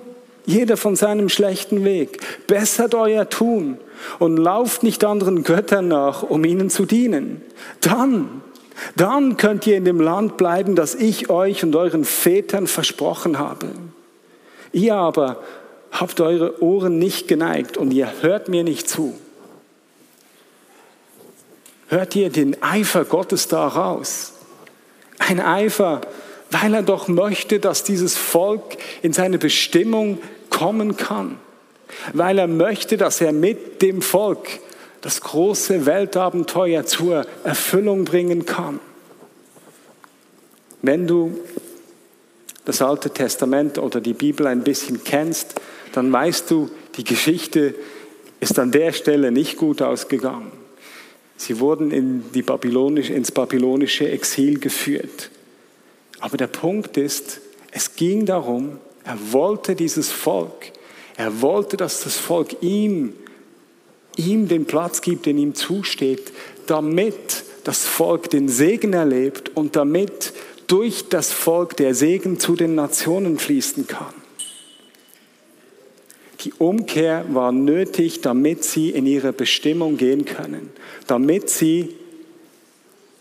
jeder 0.45 0.75
von 0.75 0.95
seinem 0.95 1.29
schlechten 1.29 1.85
Weg, 1.85 2.19
bessert 2.47 2.95
euer 2.95 3.29
Tun 3.29 3.77
und 4.19 4.37
lauft 4.37 4.83
nicht 4.83 5.05
anderen 5.05 5.43
Göttern 5.43 5.87
nach, 5.87 6.23
um 6.23 6.43
ihnen 6.43 6.69
zu 6.69 6.85
dienen. 6.85 7.41
Dann, 7.79 8.41
dann 8.95 9.37
könnt 9.37 9.67
ihr 9.67 9.77
in 9.77 9.85
dem 9.85 9.99
Land 9.99 10.37
bleiben, 10.37 10.75
das 10.75 10.95
ich 10.95 11.29
euch 11.29 11.63
und 11.63 11.75
euren 11.75 12.05
Vätern 12.05 12.67
versprochen 12.67 13.39
habe. 13.39 13.67
Ihr 14.71 14.95
aber 14.95 15.43
habt 15.91 16.19
eure 16.19 16.61
Ohren 16.61 16.97
nicht 16.97 17.27
geneigt 17.27 17.77
und 17.77 17.91
ihr 17.91 18.11
hört 18.21 18.49
mir 18.49 18.63
nicht 18.63 18.89
zu. 18.89 19.13
Hört 21.87 22.15
ihr 22.15 22.29
den 22.29 22.61
Eifer 22.63 23.05
Gottes 23.05 23.47
da 23.47 23.67
raus? 23.67 24.33
Ein 25.19 25.39
Eifer, 25.39 26.01
weil 26.49 26.73
er 26.73 26.81
doch 26.81 27.07
möchte, 27.07 27.59
dass 27.59 27.83
dieses 27.83 28.17
Volk 28.17 28.77
in 29.03 29.13
seine 29.13 29.37
Bestimmung 29.37 30.17
kommen 30.49 30.97
kann. 30.97 31.37
Weil 32.13 32.39
er 32.39 32.47
möchte, 32.47 32.97
dass 32.97 33.21
er 33.21 33.31
mit 33.31 33.83
dem 33.83 34.01
Volk 34.01 34.47
das 35.03 35.19
große 35.19 35.85
Weltabenteuer 35.85 36.85
zur 36.85 37.27
Erfüllung 37.43 38.05
bringen 38.05 38.45
kann. 38.45 38.79
Wenn 40.81 41.07
du 41.07 41.39
das 42.63 42.81
Alte 42.81 43.09
Testament 43.09 43.77
oder 43.77 43.99
die 43.99 44.13
Bibel 44.13 44.47
ein 44.47 44.63
bisschen 44.63 45.03
kennst, 45.03 45.55
dann 45.91 46.11
weißt 46.11 46.49
du, 46.49 46.69
die 46.95 47.03
Geschichte 47.03 47.75
ist 48.39 48.57
an 48.57 48.71
der 48.71 48.93
Stelle 48.93 49.31
nicht 49.31 49.57
gut 49.57 49.81
ausgegangen. 49.81 50.53
Sie 51.35 51.59
wurden 51.59 51.91
in 51.91 52.31
die 52.31 52.41
Babylonisch, 52.41 53.09
ins 53.09 53.31
babylonische 53.31 54.09
Exil 54.09 54.57
geführt. 54.57 55.31
Aber 56.21 56.37
der 56.37 56.47
Punkt 56.47 56.95
ist, 56.95 57.41
es 57.71 57.97
ging 57.97 58.25
darum, 58.25 58.77
er 59.03 59.17
wollte 59.33 59.75
dieses 59.75 60.13
Volk, 60.13 60.71
er 61.17 61.41
wollte, 61.41 61.75
dass 61.75 62.05
das 62.05 62.15
Volk 62.15 62.55
ihm, 62.61 63.13
ihm 64.17 64.47
den 64.47 64.65
Platz 64.65 65.01
gibt, 65.01 65.25
den 65.25 65.37
ihm 65.37 65.55
zusteht, 65.55 66.31
damit 66.67 67.43
das 67.63 67.85
Volk 67.85 68.29
den 68.29 68.49
Segen 68.49 68.93
erlebt 68.93 69.51
und 69.55 69.75
damit 69.75 70.33
durch 70.67 71.09
das 71.09 71.31
Volk 71.31 71.77
der 71.77 71.93
Segen 71.95 72.39
zu 72.39 72.55
den 72.55 72.75
Nationen 72.75 73.37
fließen 73.37 73.87
kann. 73.87 74.13
Die 76.41 76.53
Umkehr 76.53 77.25
war 77.29 77.51
nötig, 77.51 78.21
damit 78.21 78.63
sie 78.63 78.89
in 78.89 79.05
ihre 79.05 79.31
Bestimmung 79.31 79.97
gehen 79.97 80.25
können, 80.25 80.71
damit 81.07 81.49
sie 81.49 81.95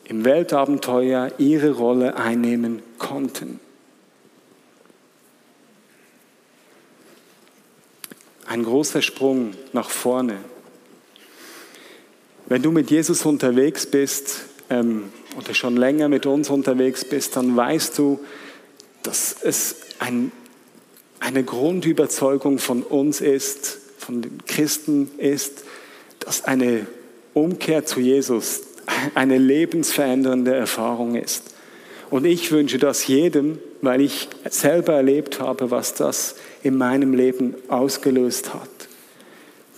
im 0.04 0.24
Weltabenteuer 0.24 1.30
ihre 1.38 1.70
Rolle 1.70 2.16
einnehmen 2.16 2.82
konnten. 2.98 3.60
Ein 8.46 8.64
großer 8.64 9.02
Sprung 9.02 9.52
nach 9.72 9.88
vorne. 9.88 10.36
Wenn 12.46 12.62
du 12.62 12.70
mit 12.70 12.90
Jesus 12.90 13.24
unterwegs 13.24 13.86
bist 13.86 14.42
ähm, 14.70 15.04
oder 15.38 15.54
schon 15.54 15.76
länger 15.76 16.08
mit 16.08 16.26
uns 16.26 16.50
unterwegs 16.50 17.04
bist, 17.04 17.36
dann 17.36 17.56
weißt 17.56 17.98
du, 17.98 18.20
dass 19.02 19.36
es 19.42 19.76
ein 19.98 20.32
eine 21.22 21.44
Grundüberzeugung 21.44 22.58
von 22.58 22.82
uns 22.82 23.20
ist, 23.20 23.78
von 23.96 24.22
den 24.22 24.38
Christen 24.46 25.12
ist, 25.18 25.62
dass 26.18 26.44
eine 26.44 26.86
Umkehr 27.32 27.86
zu 27.86 28.00
Jesus 28.00 28.62
eine 29.14 29.38
lebensverändernde 29.38 30.52
Erfahrung 30.52 31.14
ist. 31.14 31.54
Und 32.10 32.24
ich 32.24 32.50
wünsche 32.50 32.78
das 32.78 33.06
jedem, 33.06 33.58
weil 33.80 34.00
ich 34.00 34.28
selber 34.50 34.94
erlebt 34.94 35.38
habe, 35.38 35.70
was 35.70 35.94
das 35.94 36.34
in 36.64 36.76
meinem 36.76 37.14
Leben 37.14 37.54
ausgelöst 37.68 38.52
hat. 38.52 38.81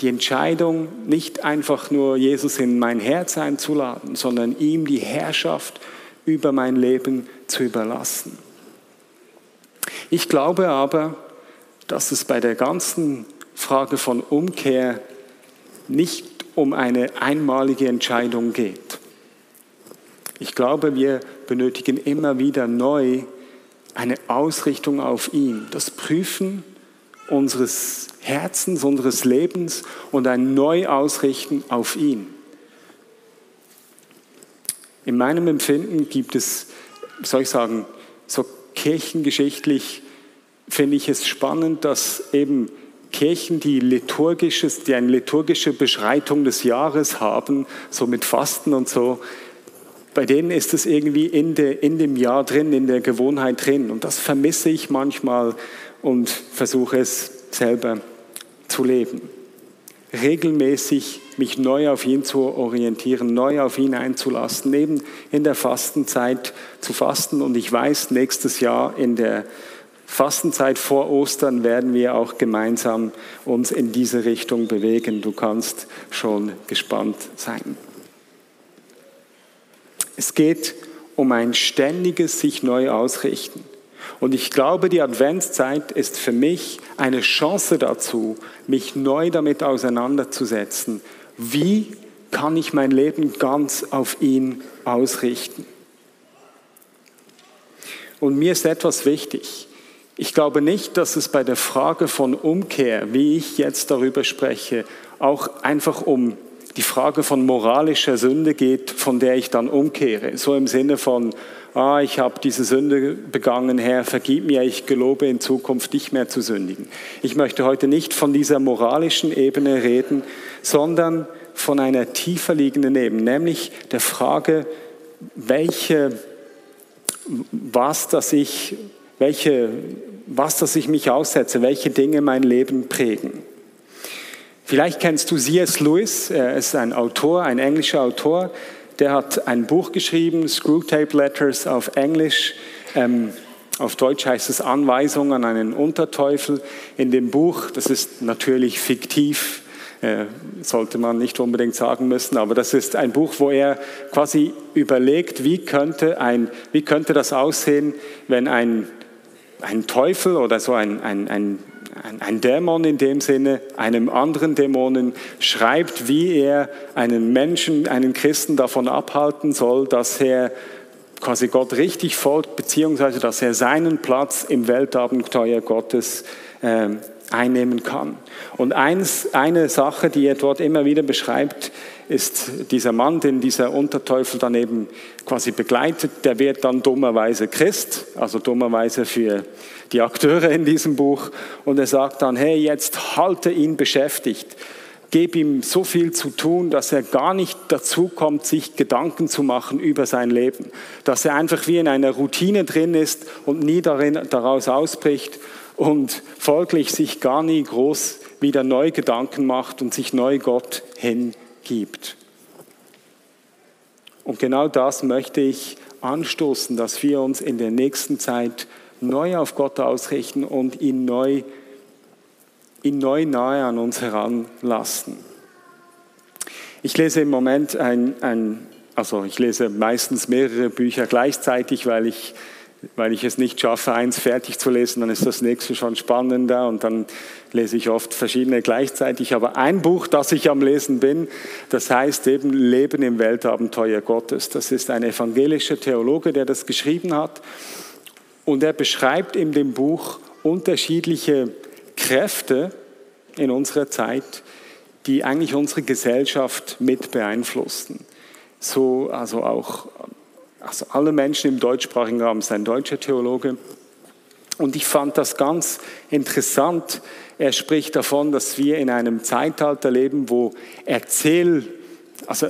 Die 0.01 0.09
Entscheidung, 0.09 0.89
nicht 1.07 1.45
einfach 1.45 1.91
nur 1.91 2.17
Jesus 2.17 2.59
in 2.59 2.79
mein 2.79 3.01
Herz 3.01 3.39
einzuladen, 3.39 4.17
sondern 4.17 4.59
ihm 4.59 4.87
die 4.87 4.99
Herrschaft 4.99 5.81
über 6.27 6.53
mein 6.53 6.77
Leben 6.77 7.29
zu 7.47 7.63
überlassen. 7.63 8.39
Ich 10.11 10.29
glaube 10.29 10.69
aber, 10.69 11.17
dass 11.87 12.13
es 12.13 12.25
bei 12.25 12.41
der 12.41 12.55
ganzen 12.55 13.27
Frage 13.55 13.99
von 13.99 14.21
Umkehr 14.21 15.01
nicht 15.89 16.27
um 16.55 16.73
eine 16.73 17.07
einmalige 17.21 17.89
Entscheidung 17.89 18.53
geht. 18.53 18.99
Ich 20.39 20.55
glaube, 20.55 20.95
wir 20.95 21.21
benötigen 21.47 21.97
immer 21.97 22.39
wieder 22.39 22.67
neu 22.67 23.23
eine 23.95 24.17
Ausrichtung 24.27 25.01
auf 25.01 25.33
ihn, 25.33 25.69
das 25.71 25.91
Prüfen 25.91 26.65
unseres 27.29 28.09
Herzens, 28.25 28.85
unseres 28.85 29.27
Lebens 29.27 29.83
und 30.11 30.27
ein 30.27 30.55
Neuausrichten 30.55 31.63
auf 31.69 31.95
ihn. 31.95 32.27
In 35.05 35.19
meinem 35.19 35.47
Empfinden 35.47 36.09
gibt 36.09 36.35
es, 36.35 36.69
soll 37.23 37.43
ich 37.43 37.51
sagen, 37.51 37.85
so 38.27 38.47
kirchengeschichtlich 38.75 40.01
finde 40.69 40.97
ich 40.97 41.11
es 41.11 41.27
spannend, 41.27 41.85
dass 41.85 42.33
eben 42.33 42.71
Kirchen, 43.13 43.61
die, 43.61 43.79
liturgisches, 43.79 44.85
die 44.85 44.95
eine 44.95 45.09
liturgische 45.09 45.75
Beschreitung 45.75 46.45
des 46.45 46.65
Jahres 46.65 47.21
haben, 47.21 47.67
so 47.91 48.07
mit 48.07 48.25
Fasten 48.25 48.73
und 48.73 48.89
so, 48.89 49.21
bei 50.15 50.25
denen 50.25 50.51
ist 50.51 50.73
es 50.73 50.87
irgendwie 50.87 51.27
in, 51.27 51.55
de, 51.55 51.77
in 51.77 51.99
dem 51.99 52.17
Jahr 52.17 52.43
drin, 52.45 52.73
in 52.73 52.87
der 52.87 53.03
Gewohnheit 53.03 53.67
drin. 53.67 53.91
Und 53.91 54.05
das 54.05 54.19
vermisse 54.19 54.71
ich 54.71 54.89
manchmal 54.89 55.55
und 56.01 56.31
versuche 56.31 56.99
es 56.99 57.31
selber 57.51 58.01
zu 58.69 58.85
leben. 58.85 59.21
regelmäßig 60.23 61.21
mich 61.37 61.59
neu 61.59 61.91
auf 61.91 62.07
ihn 62.07 62.25
zu 62.25 62.41
orientieren, 62.41 63.35
neu 63.35 63.61
auf 63.61 63.79
ihn 63.79 63.95
einzulassen, 63.95 64.73
eben 64.75 65.03
in 65.33 65.45
der 65.45 65.55
Fastenzeit 65.55 66.55
zu 66.81 66.93
fasten. 66.93 67.43
Und 67.43 67.57
ich 67.57 67.71
weiß, 67.71 68.11
nächstes 68.13 68.61
Jahr 68.61 68.97
in 68.97 69.17
der 69.17 69.45
Fastenzeit 70.07 70.79
vor 70.79 71.11
Ostern 71.11 71.65
werden 71.65 71.95
wir 71.95 72.15
auch 72.15 72.39
gemeinsam 72.39 73.11
uns 73.45 73.71
in 73.73 73.91
diese 73.91 74.25
Richtung 74.25 74.69
bewegen. 74.69 75.23
Du 75.23 75.33
kannst 75.33 75.87
schon 76.11 76.53
gespannt 76.67 77.17
sein. 77.37 77.77
Es 80.17 80.35
geht 80.35 80.75
um 81.17 81.33
ein 81.33 81.55
ständiges 81.55 82.39
sich 82.39 82.63
neu 82.63 82.91
ausrichten. 82.91 83.65
Und 84.21 84.35
ich 84.35 84.51
glaube, 84.51 84.89
die 84.89 85.01
Adventszeit 85.01 85.93
ist 85.93 86.17
für 86.17 86.33
mich 86.33 86.81
eine 86.97 87.21
Chance 87.21 87.79
dazu, 87.79 88.37
mich 88.67 88.97
neu 88.97 89.31
damit 89.31 89.63
auseinanderzusetzen. 89.63 91.01
Wie 91.37 91.93
kann 92.31 92.57
ich 92.57 92.73
mein 92.73 92.91
Leben 92.91 93.33
ganz 93.39 93.87
auf 93.91 94.17
ihn 94.21 94.63
ausrichten? 94.85 95.67
Und 98.21 98.39
mir 98.39 98.53
ist 98.53 98.65
etwas 98.65 99.05
wichtig. 99.05 99.69
Ich 100.17 100.33
glaube 100.33 100.63
nicht, 100.63 100.97
dass 100.97 101.17
es 101.17 101.29
bei 101.29 101.43
der 101.43 101.57
Frage 101.57 102.09
von 102.09 102.35
Umkehr, 102.35 103.13
wie 103.13 103.37
ich 103.37 103.59
jetzt 103.59 103.91
darüber 103.91 104.23
spreche, 104.23 104.85
auch 105.19 105.63
einfach 105.63 106.03
um 106.03 106.37
die 106.77 106.83
Frage 106.83 107.23
von 107.23 107.47
moralischer 107.47 108.17
Sünde 108.17 108.55
geht, 108.55 108.91
von 108.91 109.19
der 109.19 109.37
ich 109.37 109.51
dann 109.51 109.69
umkehre. 109.69 110.37
So 110.39 110.55
im 110.55 110.67
Sinne 110.67 110.97
von, 110.99 111.35
ah, 111.75 112.01
ich 112.01 112.19
habe 112.19 112.41
diese 112.43 112.65
Sünde 112.65 113.15
begangen, 113.15 113.79
Herr, 113.79 114.05
vergib 114.05 114.45
mir, 114.47 114.63
ich 114.63 114.87
gelobe 114.87 115.27
in 115.27 115.41
Zukunft 115.41 115.93
nicht 115.93 116.13
mehr 116.13 116.29
zu 116.29 116.41
sündigen. 116.41 116.89
Ich 117.23 117.37
möchte 117.37 117.65
heute 117.65 117.89
nicht 117.89 118.15
von 118.15 118.33
dieser 118.33 118.61
moralischen 118.61 119.37
Ebene 119.37 119.83
reden, 119.83 120.23
sondern 120.63 121.27
von 121.53 121.81
einer 121.81 122.13
tiefer 122.13 122.55
liegenden 122.55 122.97
Ebene, 122.97 123.23
nämlich 123.23 123.73
der 123.91 124.01
Frage, 124.01 124.67
welche, 125.35 126.19
was, 127.51 128.09
dass 128.09 128.33
ich, 128.33 128.77
welche, 129.19 129.71
was, 130.27 130.59
dass 130.59 130.77
ich 130.77 130.89
mich 130.89 131.11
aussetze, 131.11 131.63
welche 131.63 131.91
Dinge 131.91 132.21
mein 132.21 132.43
Leben 132.43 132.89
prägen. 132.89 133.43
Vielleicht 134.65 135.01
kennst 135.01 135.31
du 135.31 135.37
C.S. 135.37 135.81
Lewis, 135.81 136.31
er 136.31 136.57
ist 136.57 136.75
ein 136.75 136.93
Autor, 136.93 137.43
ein 137.43 137.59
englischer 137.59 138.01
Autor, 138.01 138.51
der 138.99 139.13
hat 139.13 139.47
ein 139.49 139.67
Buch 139.67 139.93
geschrieben, 139.93 140.49
Screwtape 140.49 141.17
Letters 141.17 141.67
auf 141.67 141.97
Englisch. 141.97 142.55
Ähm, 142.95 143.33
auf 143.79 143.97
Deutsch 143.97 144.25
heißt 144.25 144.51
es 144.51 144.61
Anweisung 144.61 145.33
an 145.33 145.45
einen 145.45 145.73
Unterteufel. 145.73 146.63
In 146.97 147.11
dem 147.11 147.31
Buch, 147.31 147.71
das 147.71 147.87
ist 147.87 148.23
natürlich 148.23 148.79
fiktiv, 148.79 149.63
äh, 150.01 150.27
sollte 150.63 150.99
man 150.99 151.19
nicht 151.19 151.41
unbedingt 151.41 151.75
sagen 151.75 152.07
müssen, 152.07 152.37
aber 152.37 152.55
das 152.55 152.73
ist 152.73 152.95
ein 152.95 153.11
Buch, 153.11 153.35
wo 153.39 153.51
er 153.51 153.79
quasi 154.13 154.53
überlegt, 154.75 155.43
wie 155.43 155.59
könnte, 155.59 156.21
ein, 156.21 156.51
wie 156.71 156.83
könnte 156.83 157.15
das 157.15 157.33
aussehen, 157.33 157.95
wenn 158.29 158.47
ein, 158.47 158.87
ein 159.61 159.89
Teufel 159.89 160.37
oder 160.37 160.61
so 160.61 160.75
ein, 160.75 161.01
ein, 161.01 161.29
ein 161.29 161.59
ein, 162.21 162.41
Dämon 162.41 162.85
in 162.85 162.99
dem 162.99 163.21
Sinne, 163.21 163.61
einem 163.77 164.09
anderen 164.09 164.55
Dämonen 164.55 165.13
schreibt, 165.39 166.09
wie 166.09 166.39
er 166.39 166.69
einen 166.95 167.33
Menschen, 167.33 167.87
einen 167.87 168.13
Christen 168.13 168.57
davon 168.57 168.89
abhalten 168.89 169.53
soll, 169.53 169.87
dass 169.87 170.21
er 170.21 170.51
quasi 171.21 171.49
Gott 171.49 171.75
richtig 171.75 172.17
folgt, 172.17 172.57
beziehungsweise 172.57 173.21
dass 173.21 173.41
er 173.43 173.55
seinen 173.55 173.99
Platz 173.99 174.45
im 174.49 174.67
Weltabenteuer 174.69 175.61
Gottes 175.61 176.25
äh, 176.63 176.89
einnehmen 177.31 177.83
kann. 177.83 178.17
Und 178.57 178.73
eins, 178.73 179.33
eine 179.33 179.69
Sache, 179.69 180.11
die 180.11 180.27
er 180.27 180.35
dort 180.35 180.61
immer 180.61 180.85
wieder 180.85 181.03
beschreibt, 181.03 181.73
ist 182.09 182.71
dieser 182.71 182.93
Mann, 182.93 183.21
den 183.21 183.41
dieser 183.41 183.73
Unterteufel 183.73 184.39
dann 184.39 184.55
eben 184.55 184.89
quasi 185.25 185.53
begleitet, 185.53 186.25
der 186.25 186.39
wird 186.39 186.65
dann 186.65 186.83
dummerweise 186.83 187.49
Christ, 187.49 188.07
also 188.17 188.39
dummerweise 188.39 189.05
für 189.05 189.45
die 189.93 190.01
Akteure 190.01 190.51
in 190.51 190.65
diesem 190.65 190.97
Buch. 190.97 191.31
Und 191.65 191.79
er 191.79 191.87
sagt 191.87 192.23
dann, 192.23 192.37
hey, 192.37 192.57
jetzt 192.57 193.17
halte 193.17 193.51
ihn 193.51 193.77
beschäftigt. 193.77 194.57
Gib 195.11 195.37
ihm 195.37 195.63
so 195.63 195.85
viel 195.85 196.13
zu 196.13 196.31
tun, 196.31 196.71
dass 196.71 196.91
er 196.93 197.03
gar 197.03 197.35
nicht 197.35 197.57
dazu 197.69 198.09
kommt, 198.09 198.45
sich 198.45 198.75
Gedanken 198.75 199.29
zu 199.29 199.45
machen 199.45 199.79
über 199.79 200.07
sein 200.07 200.31
Leben. 200.31 200.71
Dass 201.05 201.25
er 201.25 201.37
einfach 201.37 201.69
wie 201.69 201.79
in 201.79 201.87
einer 201.87 202.11
Routine 202.11 202.65
drin 202.65 202.95
ist 202.95 203.27
und 203.47 203.61
nie 203.61 203.81
darin, 203.81 204.19
daraus 204.29 204.69
ausbricht 204.69 205.39
und 205.77 206.23
folglich 206.39 206.91
sich 206.91 207.21
gar 207.21 207.43
nie 207.43 207.63
groß 207.63 208.21
wieder 208.41 208.65
neu 208.65 208.91
Gedanken 208.91 209.47
macht 209.47 209.83
und 209.83 209.95
sich 209.95 210.13
neu 210.13 210.39
Gott 210.39 210.83
hingibt. 211.67 212.17
Und 214.25 214.39
genau 214.39 214.69
das 214.69 215.03
möchte 215.03 215.41
ich 215.41 215.77
anstoßen, 216.01 216.77
dass 216.77 217.03
wir 217.03 217.21
uns 217.21 217.41
in 217.41 217.59
der 217.59 217.71
nächsten 217.71 218.19
Zeit 218.19 218.67
neu 219.01 219.37
auf 219.37 219.55
Gott 219.55 219.81
ausrichten 219.81 220.45
und 220.45 220.81
ihn 220.81 221.05
neu, 221.05 221.43
ihn 222.83 222.99
neu 222.99 223.27
nahe 223.27 223.65
an 223.65 223.79
uns 223.79 224.01
heranlassen. 224.01 225.17
Ich 226.83 226.97
lese 226.97 227.23
im 227.23 227.31
Moment 227.31 227.77
ein, 227.77 228.15
ein, 228.23 228.67
also 228.95 229.25
ich 229.25 229.39
lese 229.39 229.69
meistens 229.69 230.29
mehrere 230.29 230.71
Bücher 230.71 231.07
gleichzeitig, 231.07 231.87
weil 231.87 232.07
ich, 232.07 232.35
weil 232.97 233.13
ich 233.13 233.25
es 233.25 233.39
nicht 233.39 233.61
schaffe, 233.61 233.93
eins 233.93 234.19
fertig 234.19 234.59
zu 234.59 234.71
lesen, 234.71 235.01
dann 235.01 235.11
ist 235.11 235.27
das 235.27 235.43
nächste 235.43 235.75
schon 235.75 235.97
spannender 235.97 236.69
und 236.69 236.85
dann 236.85 237.07
lese 237.53 237.77
ich 237.77 237.89
oft 237.89 238.13
verschiedene 238.13 238.63
gleichzeitig. 238.63 239.35
Aber 239.35 239.57
ein 239.57 239.83
Buch, 239.83 240.07
das 240.07 240.33
ich 240.33 240.51
am 240.51 240.61
Lesen 240.61 241.01
bin, 241.01 241.29
das 241.71 241.91
heißt 241.91 242.27
eben 242.27 242.53
Leben 242.53 243.03
im 243.03 243.19
Weltabenteuer 243.19 244.01
Gottes. 244.01 244.49
Das 244.49 244.73
ist 244.73 244.91
ein 244.91 245.03
evangelischer 245.03 245.79
Theologe, 245.79 246.33
der 246.33 246.45
das 246.45 246.67
geschrieben 246.67 247.15
hat. 247.15 247.41
Und 248.45 248.63
er 248.63 248.73
beschreibt 248.73 249.37
in 249.37 249.53
dem 249.53 249.73
Buch 249.73 250.19
unterschiedliche 250.43 251.51
Kräfte 251.97 252.71
in 253.37 253.51
unserer 253.51 253.89
Zeit, 253.89 254.43
die 255.07 255.25
eigentlich 255.25 255.55
unsere 255.55 255.83
Gesellschaft 255.83 256.77
mit 256.81 257.11
beeinflussen. 257.11 258.05
So, 258.61 259.11
also 259.11 259.43
auch 259.43 259.89
also 260.67 260.87
alle 260.91 261.13
Menschen 261.13 261.53
im 261.53 261.61
deutschsprachigen 261.61 262.21
Raum 262.21 262.39
ist 262.39 262.53
ein 262.53 262.65
deutscher 262.65 262.99
Theologe. 262.99 263.57
Und 264.59 264.77
ich 264.77 264.87
fand 264.87 265.19
das 265.19 265.37
ganz 265.37 265.81
interessant. 266.11 267.03
Er 267.39 267.53
spricht 267.53 267.97
davon, 267.97 268.31
dass 268.31 268.57
wir 268.59 268.79
in 268.79 268.91
einem 268.91 269.25
Zeitalter 269.25 269.91
leben, 269.91 270.31
wo 270.31 270.53
Erzähl, 270.85 271.65
also 272.27 272.49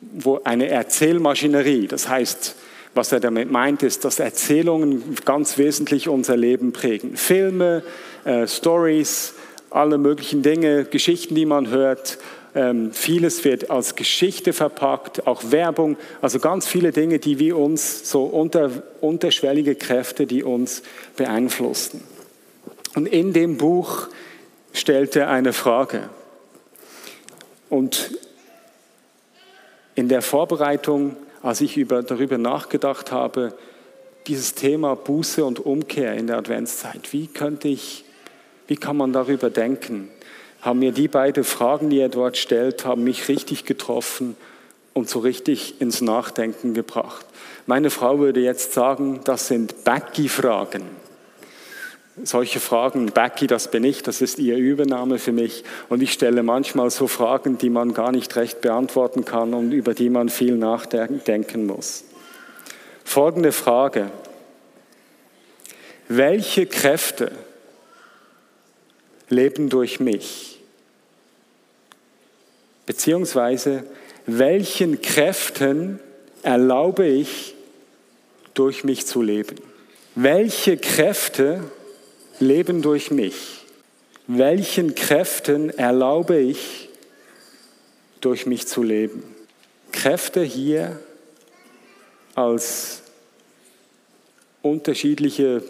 wo 0.00 0.40
eine 0.44 0.68
Erzählmaschinerie, 0.68 1.86
das 1.86 2.08
heißt 2.08 2.56
was 2.94 3.10
er 3.12 3.20
damit 3.20 3.50
meint, 3.50 3.82
ist, 3.82 4.04
dass 4.04 4.20
Erzählungen 4.20 5.16
ganz 5.24 5.58
wesentlich 5.58 6.08
unser 6.08 6.36
Leben 6.36 6.72
prägen. 6.72 7.16
Filme, 7.16 7.82
äh, 8.24 8.46
Stories, 8.46 9.34
alle 9.70 9.98
möglichen 9.98 10.42
Dinge, 10.42 10.84
Geschichten, 10.84 11.34
die 11.34 11.46
man 11.46 11.68
hört. 11.68 12.18
Ähm, 12.54 12.92
vieles 12.92 13.44
wird 13.44 13.70
als 13.70 13.96
Geschichte 13.96 14.52
verpackt, 14.52 15.26
auch 15.26 15.50
Werbung, 15.50 15.96
also 16.22 16.38
ganz 16.38 16.66
viele 16.66 16.92
Dinge, 16.92 17.18
die 17.18 17.38
wir 17.38 17.58
uns, 17.58 18.08
so 18.10 18.24
unter, 18.24 18.70
unterschwellige 19.00 19.74
Kräfte, 19.74 20.26
die 20.26 20.44
uns 20.44 20.82
beeinflussen. 21.16 22.02
Und 22.94 23.06
in 23.06 23.32
dem 23.32 23.56
Buch 23.56 24.08
stellt 24.72 25.16
er 25.16 25.30
eine 25.30 25.52
Frage. 25.52 26.08
Und 27.70 28.16
in 29.96 30.08
der 30.08 30.22
Vorbereitung 30.22 31.16
als 31.44 31.60
ich 31.60 31.76
über, 31.76 32.02
darüber 32.02 32.38
nachgedacht 32.38 33.12
habe, 33.12 33.52
dieses 34.26 34.54
Thema 34.54 34.96
Buße 34.96 35.44
und 35.44 35.60
Umkehr 35.60 36.14
in 36.14 36.26
der 36.26 36.38
Adventszeit, 36.38 37.12
wie 37.12 37.26
könnte 37.26 37.68
ich, 37.68 38.06
wie 38.66 38.76
kann 38.76 38.96
man 38.96 39.12
darüber 39.12 39.50
denken? 39.50 40.08
Haben 40.64 40.78
mir 40.80 40.92
die 40.92 41.08
beiden 41.08 41.44
Fragen, 41.44 41.90
die 41.90 42.00
er 42.00 42.08
dort 42.08 42.36
stellt, 42.36 42.84
haben 42.84 43.04
mich 43.04 43.28
richtig 43.28 43.64
getroffen 43.64 44.36
und 44.94 45.08
so 45.08 45.18
richtig 45.18 45.80
ins 45.80 46.00
Nachdenken 46.00 46.74
gebracht. 46.74 47.26
Meine 47.66 47.90
Frau 47.90 48.18
würde 48.18 48.40
jetzt 48.40 48.72
sagen, 48.72 49.20
das 49.24 49.48
sind 49.48 49.84
Baggy-Fragen 49.84 50.82
solche 52.22 52.60
Fragen, 52.60 53.06
Becky, 53.06 53.46
das 53.46 53.70
bin 53.70 53.84
ich, 53.84 54.02
das 54.02 54.20
ist 54.20 54.38
ihr 54.38 54.56
Übernahme 54.56 55.18
für 55.18 55.32
mich. 55.32 55.64
Und 55.88 56.02
ich 56.02 56.12
stelle 56.12 56.42
manchmal 56.42 56.90
so 56.90 57.08
Fragen, 57.08 57.58
die 57.58 57.70
man 57.70 57.94
gar 57.94 58.12
nicht 58.12 58.36
recht 58.36 58.60
beantworten 58.60 59.24
kann 59.24 59.54
und 59.54 59.72
über 59.72 59.94
die 59.94 60.10
man 60.10 60.28
viel 60.28 60.56
nachdenken 60.56 61.66
muss. 61.66 62.04
Folgende 63.04 63.52
Frage. 63.52 64.10
Welche 66.08 66.66
Kräfte 66.66 67.32
leben 69.28 69.68
durch 69.68 70.00
mich? 70.00 70.60
Beziehungsweise, 72.86 73.84
welchen 74.26 75.00
Kräften 75.00 76.00
erlaube 76.42 77.06
ich, 77.06 77.54
durch 78.54 78.84
mich 78.84 79.06
zu 79.06 79.22
leben? 79.22 79.56
Welche 80.14 80.76
Kräfte 80.76 81.64
leben 82.40 82.82
durch 82.82 83.10
mich. 83.10 83.64
Welchen 84.26 84.94
Kräften 84.94 85.70
erlaube 85.70 86.38
ich, 86.38 86.88
durch 88.20 88.46
mich 88.46 88.66
zu 88.66 88.82
leben. 88.82 89.22
Kräfte 89.92 90.42
hier 90.42 90.98
als 92.34 93.02
unterschiedliche, 94.62 95.62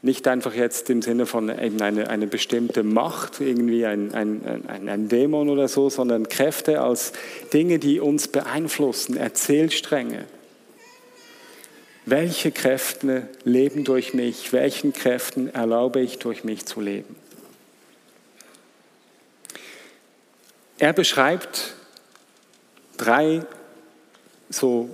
nicht 0.00 0.28
einfach 0.28 0.54
jetzt 0.54 0.90
im 0.90 1.02
Sinne 1.02 1.26
von 1.26 1.48
eben 1.48 1.80
eine, 1.82 2.08
eine 2.08 2.26
bestimmte 2.26 2.82
Macht, 2.84 3.40
irgendwie 3.40 3.84
ein, 3.84 4.14
ein, 4.14 4.64
ein, 4.68 4.88
ein 4.88 5.08
Dämon 5.08 5.48
oder 5.48 5.66
so, 5.66 5.90
sondern 5.90 6.28
Kräfte 6.28 6.80
als 6.80 7.12
Dinge, 7.52 7.78
die 7.78 7.98
uns 7.98 8.28
beeinflussen, 8.28 9.16
Erzählstränge. 9.16 10.24
Welche 12.06 12.52
Kräfte 12.52 13.28
leben 13.44 13.84
durch 13.84 14.14
mich? 14.14 14.52
Welchen 14.52 14.92
Kräften 14.92 15.52
erlaube 15.52 16.00
ich 16.00 16.18
durch 16.18 16.44
mich 16.44 16.64
zu 16.64 16.80
leben? 16.80 17.16
Er 20.78 20.92
beschreibt 20.92 21.74
drei 22.96 23.42
so, 24.48 24.88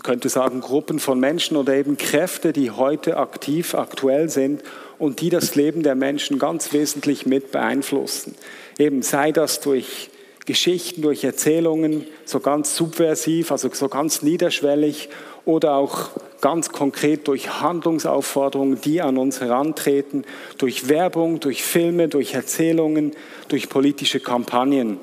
man 0.00 0.12
könnte 0.14 0.30
sagen, 0.30 0.62
Gruppen 0.62 0.98
von 0.98 1.20
Menschen 1.20 1.58
oder 1.58 1.74
eben 1.74 1.98
Kräfte, 1.98 2.54
die 2.54 2.70
heute 2.70 3.18
aktiv, 3.18 3.74
aktuell 3.74 4.30
sind 4.30 4.62
und 4.98 5.20
die 5.20 5.28
das 5.28 5.56
Leben 5.56 5.82
der 5.82 5.94
Menschen 5.94 6.38
ganz 6.38 6.72
wesentlich 6.72 7.26
mit 7.26 7.52
beeinflussen. 7.52 8.34
Eben 8.78 9.02
sei 9.02 9.30
das 9.30 9.60
durch 9.60 10.08
Geschichten, 10.46 11.02
durch 11.02 11.22
Erzählungen, 11.22 12.06
so 12.24 12.40
ganz 12.40 12.74
subversiv, 12.76 13.52
also 13.52 13.68
so 13.74 13.90
ganz 13.90 14.22
niederschwellig 14.22 15.10
oder 15.44 15.74
auch 15.74 16.08
ganz 16.40 16.70
konkret 16.70 17.28
durch 17.28 17.60
Handlungsaufforderungen, 17.60 18.80
die 18.80 19.02
an 19.02 19.18
uns 19.18 19.42
herantreten, 19.42 20.24
durch 20.56 20.88
Werbung, 20.88 21.40
durch 21.40 21.62
Filme, 21.62 22.08
durch 22.08 22.32
Erzählungen, 22.32 23.12
durch 23.48 23.68
politische 23.68 24.20
Kampagnen. 24.20 24.98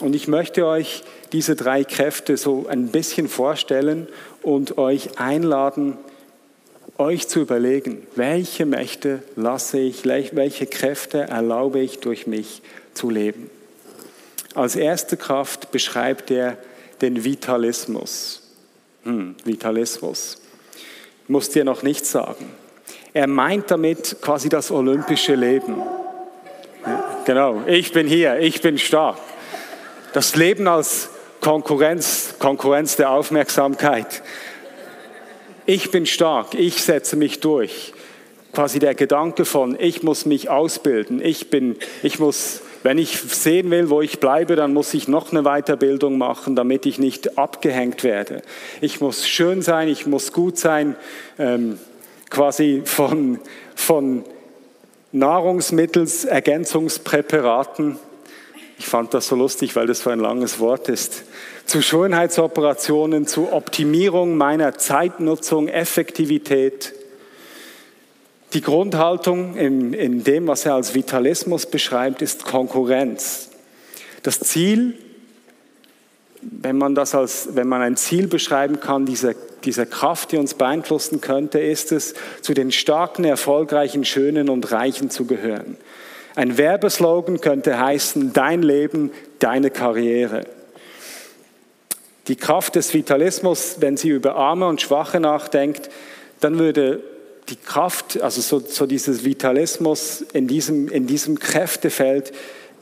Und 0.00 0.14
ich 0.14 0.26
möchte 0.28 0.66
euch 0.66 1.04
diese 1.32 1.54
drei 1.54 1.84
Kräfte 1.84 2.36
so 2.36 2.66
ein 2.68 2.88
bisschen 2.88 3.28
vorstellen 3.28 4.08
und 4.42 4.78
euch 4.78 5.18
einladen, 5.18 5.96
euch 6.98 7.28
zu 7.28 7.40
überlegen, 7.40 8.06
welche 8.16 8.66
Mächte 8.66 9.22
lasse 9.36 9.78
ich, 9.78 10.04
welche 10.04 10.66
Kräfte 10.66 11.22
erlaube 11.22 11.80
ich 11.80 12.00
durch 12.00 12.26
mich 12.26 12.62
zu 12.94 13.10
leben. 13.10 13.50
Als 14.54 14.76
erste 14.76 15.16
Kraft 15.16 15.70
beschreibt 15.70 16.30
er 16.30 16.58
den 17.00 17.24
Vitalismus. 17.24 18.42
Hm, 19.04 19.34
Vitalismus. 19.44 20.38
Muss 21.28 21.50
dir 21.50 21.64
noch 21.64 21.82
nichts 21.82 22.10
sagen. 22.10 22.50
Er 23.14 23.26
meint 23.26 23.70
damit 23.70 24.16
quasi 24.20 24.48
das 24.48 24.70
olympische 24.70 25.34
Leben. 25.34 25.76
Genau, 27.24 27.62
ich 27.66 27.92
bin 27.92 28.06
hier, 28.06 28.38
ich 28.40 28.60
bin 28.60 28.78
stark. 28.78 29.18
Das 30.12 30.36
Leben 30.36 30.68
als 30.68 31.08
Konkurrenz, 31.40 32.34
Konkurrenz 32.38 32.94
der 32.96 33.10
Aufmerksamkeit. 33.10 34.22
Ich 35.64 35.90
bin 35.90 36.04
stark, 36.04 36.52
ich 36.54 36.82
setze 36.82 37.16
mich 37.16 37.40
durch. 37.40 37.94
Quasi 38.52 38.78
der 38.78 38.94
Gedanke 38.94 39.46
von, 39.46 39.74
ich 39.80 40.02
muss 40.02 40.26
mich 40.26 40.50
ausbilden, 40.50 41.24
ich 41.24 41.48
bin, 41.48 41.76
ich 42.02 42.18
muss, 42.18 42.60
wenn 42.82 42.98
ich 42.98 43.18
sehen 43.18 43.70
will, 43.70 43.88
wo 43.88 44.02
ich 44.02 44.20
bleibe, 44.20 44.54
dann 44.54 44.74
muss 44.74 44.92
ich 44.92 45.08
noch 45.08 45.32
eine 45.32 45.44
Weiterbildung 45.44 46.18
machen, 46.18 46.56
damit 46.56 46.84
ich 46.84 46.98
nicht 46.98 47.38
abgehängt 47.38 48.04
werde. 48.04 48.42
Ich 48.82 49.00
muss 49.00 49.26
schön 49.26 49.62
sein, 49.62 49.88
ich 49.88 50.06
muss 50.06 50.34
gut 50.34 50.58
sein, 50.58 50.94
ähm, 51.38 51.78
quasi 52.28 52.82
von, 52.84 53.38
von 53.74 54.24
Nahrungsmittelsergänzungspräparaten 55.12 57.98
ich 58.82 58.88
fand 58.88 59.14
das 59.14 59.28
so 59.28 59.36
lustig, 59.36 59.76
weil 59.76 59.86
das 59.86 60.00
so 60.00 60.10
ein 60.10 60.18
langes 60.18 60.58
Wort 60.58 60.88
ist. 60.88 61.22
Zu 61.66 61.82
Schönheitsoperationen, 61.82 63.28
zu 63.28 63.52
Optimierung 63.52 64.36
meiner 64.36 64.76
Zeitnutzung, 64.76 65.68
Effektivität. 65.68 66.92
Die 68.54 68.60
Grundhaltung 68.60 69.54
in, 69.54 69.94
in 69.94 70.24
dem, 70.24 70.48
was 70.48 70.66
er 70.66 70.74
als 70.74 70.96
Vitalismus 70.96 71.66
beschreibt, 71.66 72.22
ist 72.22 72.44
Konkurrenz. 72.44 73.50
Das 74.24 74.40
Ziel, 74.40 74.98
wenn 76.40 76.76
man 76.76 76.96
das 76.96 77.14
als, 77.14 77.50
wenn 77.52 77.68
man 77.68 77.82
ein 77.82 77.96
Ziel 77.96 78.26
beschreiben 78.26 78.80
kann, 78.80 79.06
diese, 79.06 79.36
diese 79.62 79.86
Kraft, 79.86 80.32
die 80.32 80.38
uns 80.38 80.54
beeinflussen 80.54 81.20
könnte, 81.20 81.60
ist 81.60 81.92
es, 81.92 82.14
zu 82.40 82.52
den 82.52 82.72
starken, 82.72 83.22
erfolgreichen, 83.22 84.04
schönen 84.04 84.48
und 84.48 84.72
reichen 84.72 85.08
zu 85.08 85.24
gehören. 85.24 85.76
Ein 86.34 86.56
Werbeslogan 86.56 87.40
könnte 87.40 87.78
heißen, 87.78 88.32
dein 88.32 88.62
Leben, 88.62 89.10
deine 89.38 89.70
Karriere. 89.70 90.46
Die 92.28 92.36
Kraft 92.36 92.76
des 92.76 92.94
Vitalismus, 92.94 93.76
wenn 93.80 93.96
sie 93.96 94.08
über 94.08 94.36
Arme 94.36 94.66
und 94.66 94.80
Schwache 94.80 95.20
nachdenkt, 95.20 95.90
dann 96.40 96.58
würde 96.58 97.02
die 97.48 97.56
Kraft, 97.56 98.20
also 98.22 98.40
so, 98.40 98.60
so 98.60 98.86
dieses 98.86 99.24
Vitalismus 99.24 100.22
in 100.32 100.46
diesem, 100.46 100.88
in 100.88 101.06
diesem 101.06 101.38
Kräftefeld, 101.38 102.32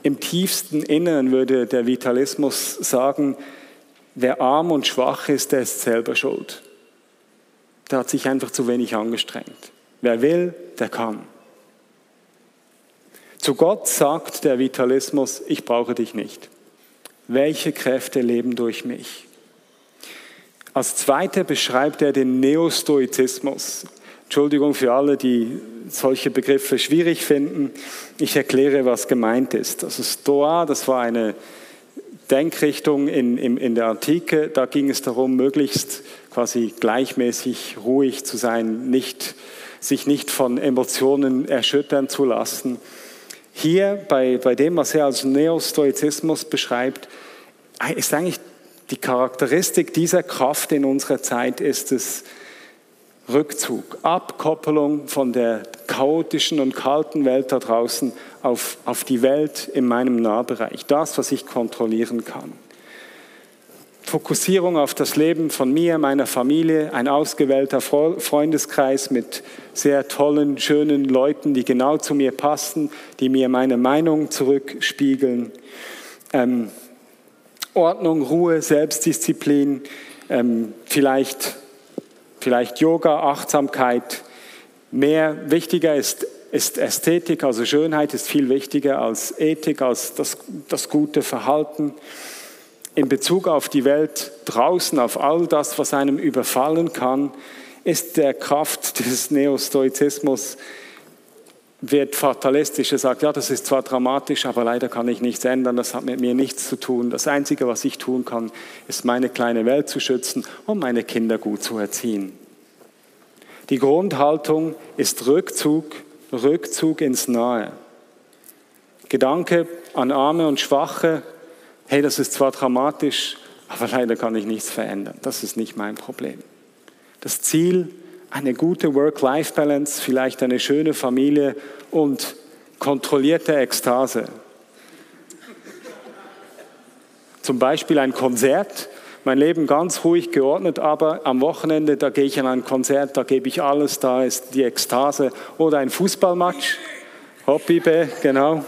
im 0.02 0.20
tiefsten 0.20 0.82
Inneren 0.82 1.30
würde 1.30 1.66
der 1.66 1.86
Vitalismus 1.86 2.76
sagen, 2.76 3.36
wer 4.14 4.40
arm 4.40 4.70
und 4.70 4.86
schwach 4.86 5.28
ist, 5.28 5.52
der 5.52 5.62
ist 5.62 5.82
selber 5.82 6.14
schuld. 6.14 6.62
Der 7.90 8.00
hat 8.00 8.10
sich 8.10 8.28
einfach 8.28 8.50
zu 8.50 8.68
wenig 8.68 8.94
angestrengt. 8.94 9.72
Wer 10.00 10.22
will, 10.22 10.54
der 10.78 10.88
kann. 10.88 11.20
Zu 13.40 13.54
Gott 13.54 13.88
sagt 13.88 14.44
der 14.44 14.58
Vitalismus, 14.58 15.42
ich 15.46 15.64
brauche 15.64 15.94
dich 15.94 16.12
nicht. 16.12 16.50
Welche 17.26 17.72
Kräfte 17.72 18.20
leben 18.20 18.54
durch 18.54 18.84
mich? 18.84 19.24
Als 20.74 20.96
zweiter 20.96 21.42
beschreibt 21.42 22.02
er 22.02 22.12
den 22.12 22.38
Neostoizismus. 22.40 23.86
Entschuldigung 24.24 24.74
für 24.74 24.92
alle, 24.92 25.16
die 25.16 25.58
solche 25.88 26.30
Begriffe 26.30 26.78
schwierig 26.78 27.24
finden. 27.24 27.70
Ich 28.18 28.36
erkläre, 28.36 28.84
was 28.84 29.08
gemeint 29.08 29.54
ist. 29.54 29.84
Also 29.84 30.02
Stoa, 30.02 30.66
das 30.66 30.86
war 30.86 31.00
eine 31.00 31.34
Denkrichtung 32.30 33.08
in, 33.08 33.38
in, 33.38 33.56
in 33.56 33.74
der 33.74 33.86
Antike. 33.86 34.48
Da 34.48 34.66
ging 34.66 34.90
es 34.90 35.00
darum, 35.00 35.34
möglichst 35.34 36.02
quasi 36.30 36.74
gleichmäßig 36.78 37.78
ruhig 37.82 38.22
zu 38.24 38.36
sein, 38.36 38.90
nicht, 38.90 39.34
sich 39.80 40.06
nicht 40.06 40.30
von 40.30 40.58
Emotionen 40.58 41.48
erschüttern 41.48 42.10
zu 42.10 42.26
lassen. 42.26 42.78
Hier 43.52 44.04
bei, 44.08 44.38
bei 44.38 44.54
dem, 44.54 44.76
was 44.76 44.94
er 44.94 45.06
als 45.06 45.24
Neostoizismus 45.24 46.44
beschreibt, 46.44 47.08
ist 47.94 48.14
eigentlich 48.14 48.40
die 48.90 48.96
Charakteristik 48.96 49.94
dieser 49.94 50.22
Kraft 50.22 50.72
in 50.72 50.84
unserer 50.84 51.22
Zeit 51.22 51.60
ist 51.60 51.92
es 51.92 52.24
Rückzug, 53.28 53.98
Abkoppelung 54.02 55.06
von 55.06 55.32
der 55.32 55.62
chaotischen 55.86 56.58
und 56.58 56.74
kalten 56.74 57.24
Welt 57.24 57.52
da 57.52 57.60
draußen 57.60 58.12
auf, 58.42 58.78
auf 58.84 59.04
die 59.04 59.22
Welt 59.22 59.68
in 59.72 59.86
meinem 59.86 60.16
Nahbereich, 60.16 60.86
das, 60.86 61.16
was 61.18 61.30
ich 61.30 61.46
kontrollieren 61.46 62.24
kann. 62.24 62.52
Fokussierung 64.10 64.76
auf 64.76 64.92
das 64.92 65.14
Leben 65.14 65.50
von 65.50 65.72
mir, 65.72 65.96
meiner 65.98 66.26
Familie, 66.26 66.92
ein 66.92 67.06
ausgewählter 67.06 67.80
Freundeskreis 67.80 69.12
mit 69.12 69.44
sehr 69.72 70.08
tollen, 70.08 70.58
schönen 70.58 71.04
Leuten, 71.04 71.54
die 71.54 71.64
genau 71.64 71.96
zu 71.96 72.16
mir 72.16 72.32
passen, 72.32 72.90
die 73.20 73.28
mir 73.28 73.48
meine 73.48 73.76
Meinung 73.76 74.32
zurückspiegeln. 74.32 75.52
Ähm, 76.32 76.70
Ordnung, 77.72 78.22
Ruhe, 78.22 78.62
Selbstdisziplin, 78.62 79.82
ähm, 80.28 80.74
vielleicht, 80.86 81.54
vielleicht 82.40 82.80
Yoga, 82.80 83.20
Achtsamkeit. 83.20 84.24
Mehr 84.90 85.52
wichtiger 85.52 85.94
ist, 85.94 86.26
ist 86.50 86.78
Ästhetik, 86.78 87.44
also 87.44 87.64
Schönheit 87.64 88.12
ist 88.12 88.26
viel 88.26 88.48
wichtiger 88.48 89.00
als 89.00 89.38
Ethik, 89.38 89.82
als 89.82 90.14
das, 90.14 90.36
das 90.68 90.88
gute 90.88 91.22
Verhalten 91.22 91.94
in 92.94 93.08
Bezug 93.08 93.46
auf 93.48 93.68
die 93.68 93.84
Welt 93.84 94.32
draußen, 94.44 94.98
auf 94.98 95.20
all 95.20 95.46
das, 95.46 95.78
was 95.78 95.94
einem 95.94 96.18
überfallen 96.18 96.92
kann, 96.92 97.32
ist 97.84 98.16
der 98.16 98.34
Kraft 98.34 98.98
des 98.98 99.30
Neostoizismus, 99.30 100.56
wird 101.80 102.14
fatalistisch. 102.14 102.92
Er 102.92 102.98
sagt, 102.98 103.22
ja, 103.22 103.32
das 103.32 103.50
ist 103.50 103.66
zwar 103.66 103.82
dramatisch, 103.82 104.44
aber 104.44 104.64
leider 104.64 104.88
kann 104.88 105.08
ich 105.08 105.20
nichts 105.20 105.44
ändern, 105.44 105.76
das 105.76 105.94
hat 105.94 106.04
mit 106.04 106.20
mir 106.20 106.34
nichts 106.34 106.68
zu 106.68 106.76
tun. 106.76 107.10
Das 107.10 107.26
Einzige, 107.26 107.66
was 107.66 107.84
ich 107.84 107.98
tun 107.98 108.24
kann, 108.24 108.52
ist 108.86 109.04
meine 109.04 109.28
kleine 109.28 109.64
Welt 109.64 109.88
zu 109.88 109.98
schützen 109.98 110.44
und 110.66 110.78
meine 110.78 111.04
Kinder 111.04 111.38
gut 111.38 111.62
zu 111.62 111.78
erziehen. 111.78 112.36
Die 113.70 113.78
Grundhaltung 113.78 114.74
ist 114.96 115.26
Rückzug, 115.26 115.86
Rückzug 116.32 117.00
ins 117.00 117.28
Nahe. 117.28 117.72
Gedanke 119.08 119.66
an 119.94 120.12
Arme 120.12 120.46
und 120.46 120.60
Schwache, 120.60 121.22
hey, 121.90 122.02
das 122.02 122.20
ist 122.20 122.34
zwar 122.34 122.52
dramatisch, 122.52 123.36
aber 123.66 123.88
leider 123.88 124.14
kann 124.14 124.36
ich 124.36 124.46
nichts 124.46 124.70
verändern. 124.70 125.16
Das 125.22 125.42
ist 125.42 125.56
nicht 125.56 125.76
mein 125.76 125.96
Problem. 125.96 126.38
Das 127.20 127.40
Ziel, 127.40 127.92
eine 128.30 128.54
gute 128.54 128.94
Work-Life-Balance, 128.94 130.00
vielleicht 130.00 130.40
eine 130.44 130.60
schöne 130.60 130.94
Familie 130.94 131.56
und 131.90 132.36
kontrollierte 132.78 133.56
Ekstase. 133.56 134.26
Zum 137.42 137.58
Beispiel 137.58 137.98
ein 137.98 138.12
Konzert, 138.12 138.88
mein 139.24 139.38
Leben 139.38 139.66
ganz 139.66 140.04
ruhig 140.04 140.30
geordnet, 140.30 140.78
aber 140.78 141.22
am 141.24 141.40
Wochenende, 141.40 141.96
da 141.96 142.10
gehe 142.10 142.24
ich 142.24 142.38
an 142.38 142.46
ein 142.46 142.64
Konzert, 142.64 143.16
da 143.16 143.24
gebe 143.24 143.48
ich 143.48 143.62
alles, 143.62 143.98
da 143.98 144.22
ist 144.22 144.54
die 144.54 144.62
Ekstase. 144.62 145.32
Oder 145.58 145.78
ein 145.78 145.90
Fußballmatch, 145.90 146.78
Hobby, 147.48 147.82
genau. 148.22 148.64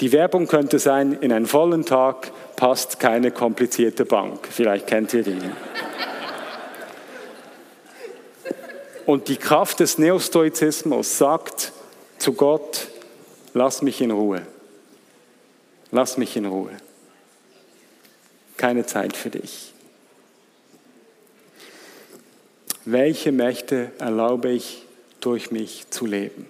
Die 0.00 0.12
Werbung 0.12 0.46
könnte 0.46 0.78
sein, 0.78 1.14
in 1.20 1.32
einen 1.32 1.46
vollen 1.46 1.86
Tag 1.86 2.30
passt 2.56 3.00
keine 3.00 3.30
komplizierte 3.30 4.04
Bank. 4.04 4.46
Vielleicht 4.50 4.86
kennt 4.86 5.14
ihr 5.14 5.22
die. 5.22 5.38
Und 9.06 9.28
die 9.28 9.36
Kraft 9.36 9.80
des 9.80 9.98
Neostoizismus 9.98 11.16
sagt 11.16 11.72
zu 12.18 12.34
Gott, 12.34 12.88
lass 13.54 13.80
mich 13.80 14.00
in 14.00 14.10
Ruhe. 14.10 14.42
Lass 15.92 16.18
mich 16.18 16.36
in 16.36 16.44
Ruhe. 16.44 16.72
Keine 18.56 18.84
Zeit 18.84 19.16
für 19.16 19.30
dich. 19.30 19.72
Welche 22.84 23.32
Mächte 23.32 23.92
erlaube 23.98 24.50
ich 24.50 24.84
durch 25.20 25.50
mich 25.50 25.88
zu 25.90 26.06
leben? 26.06 26.46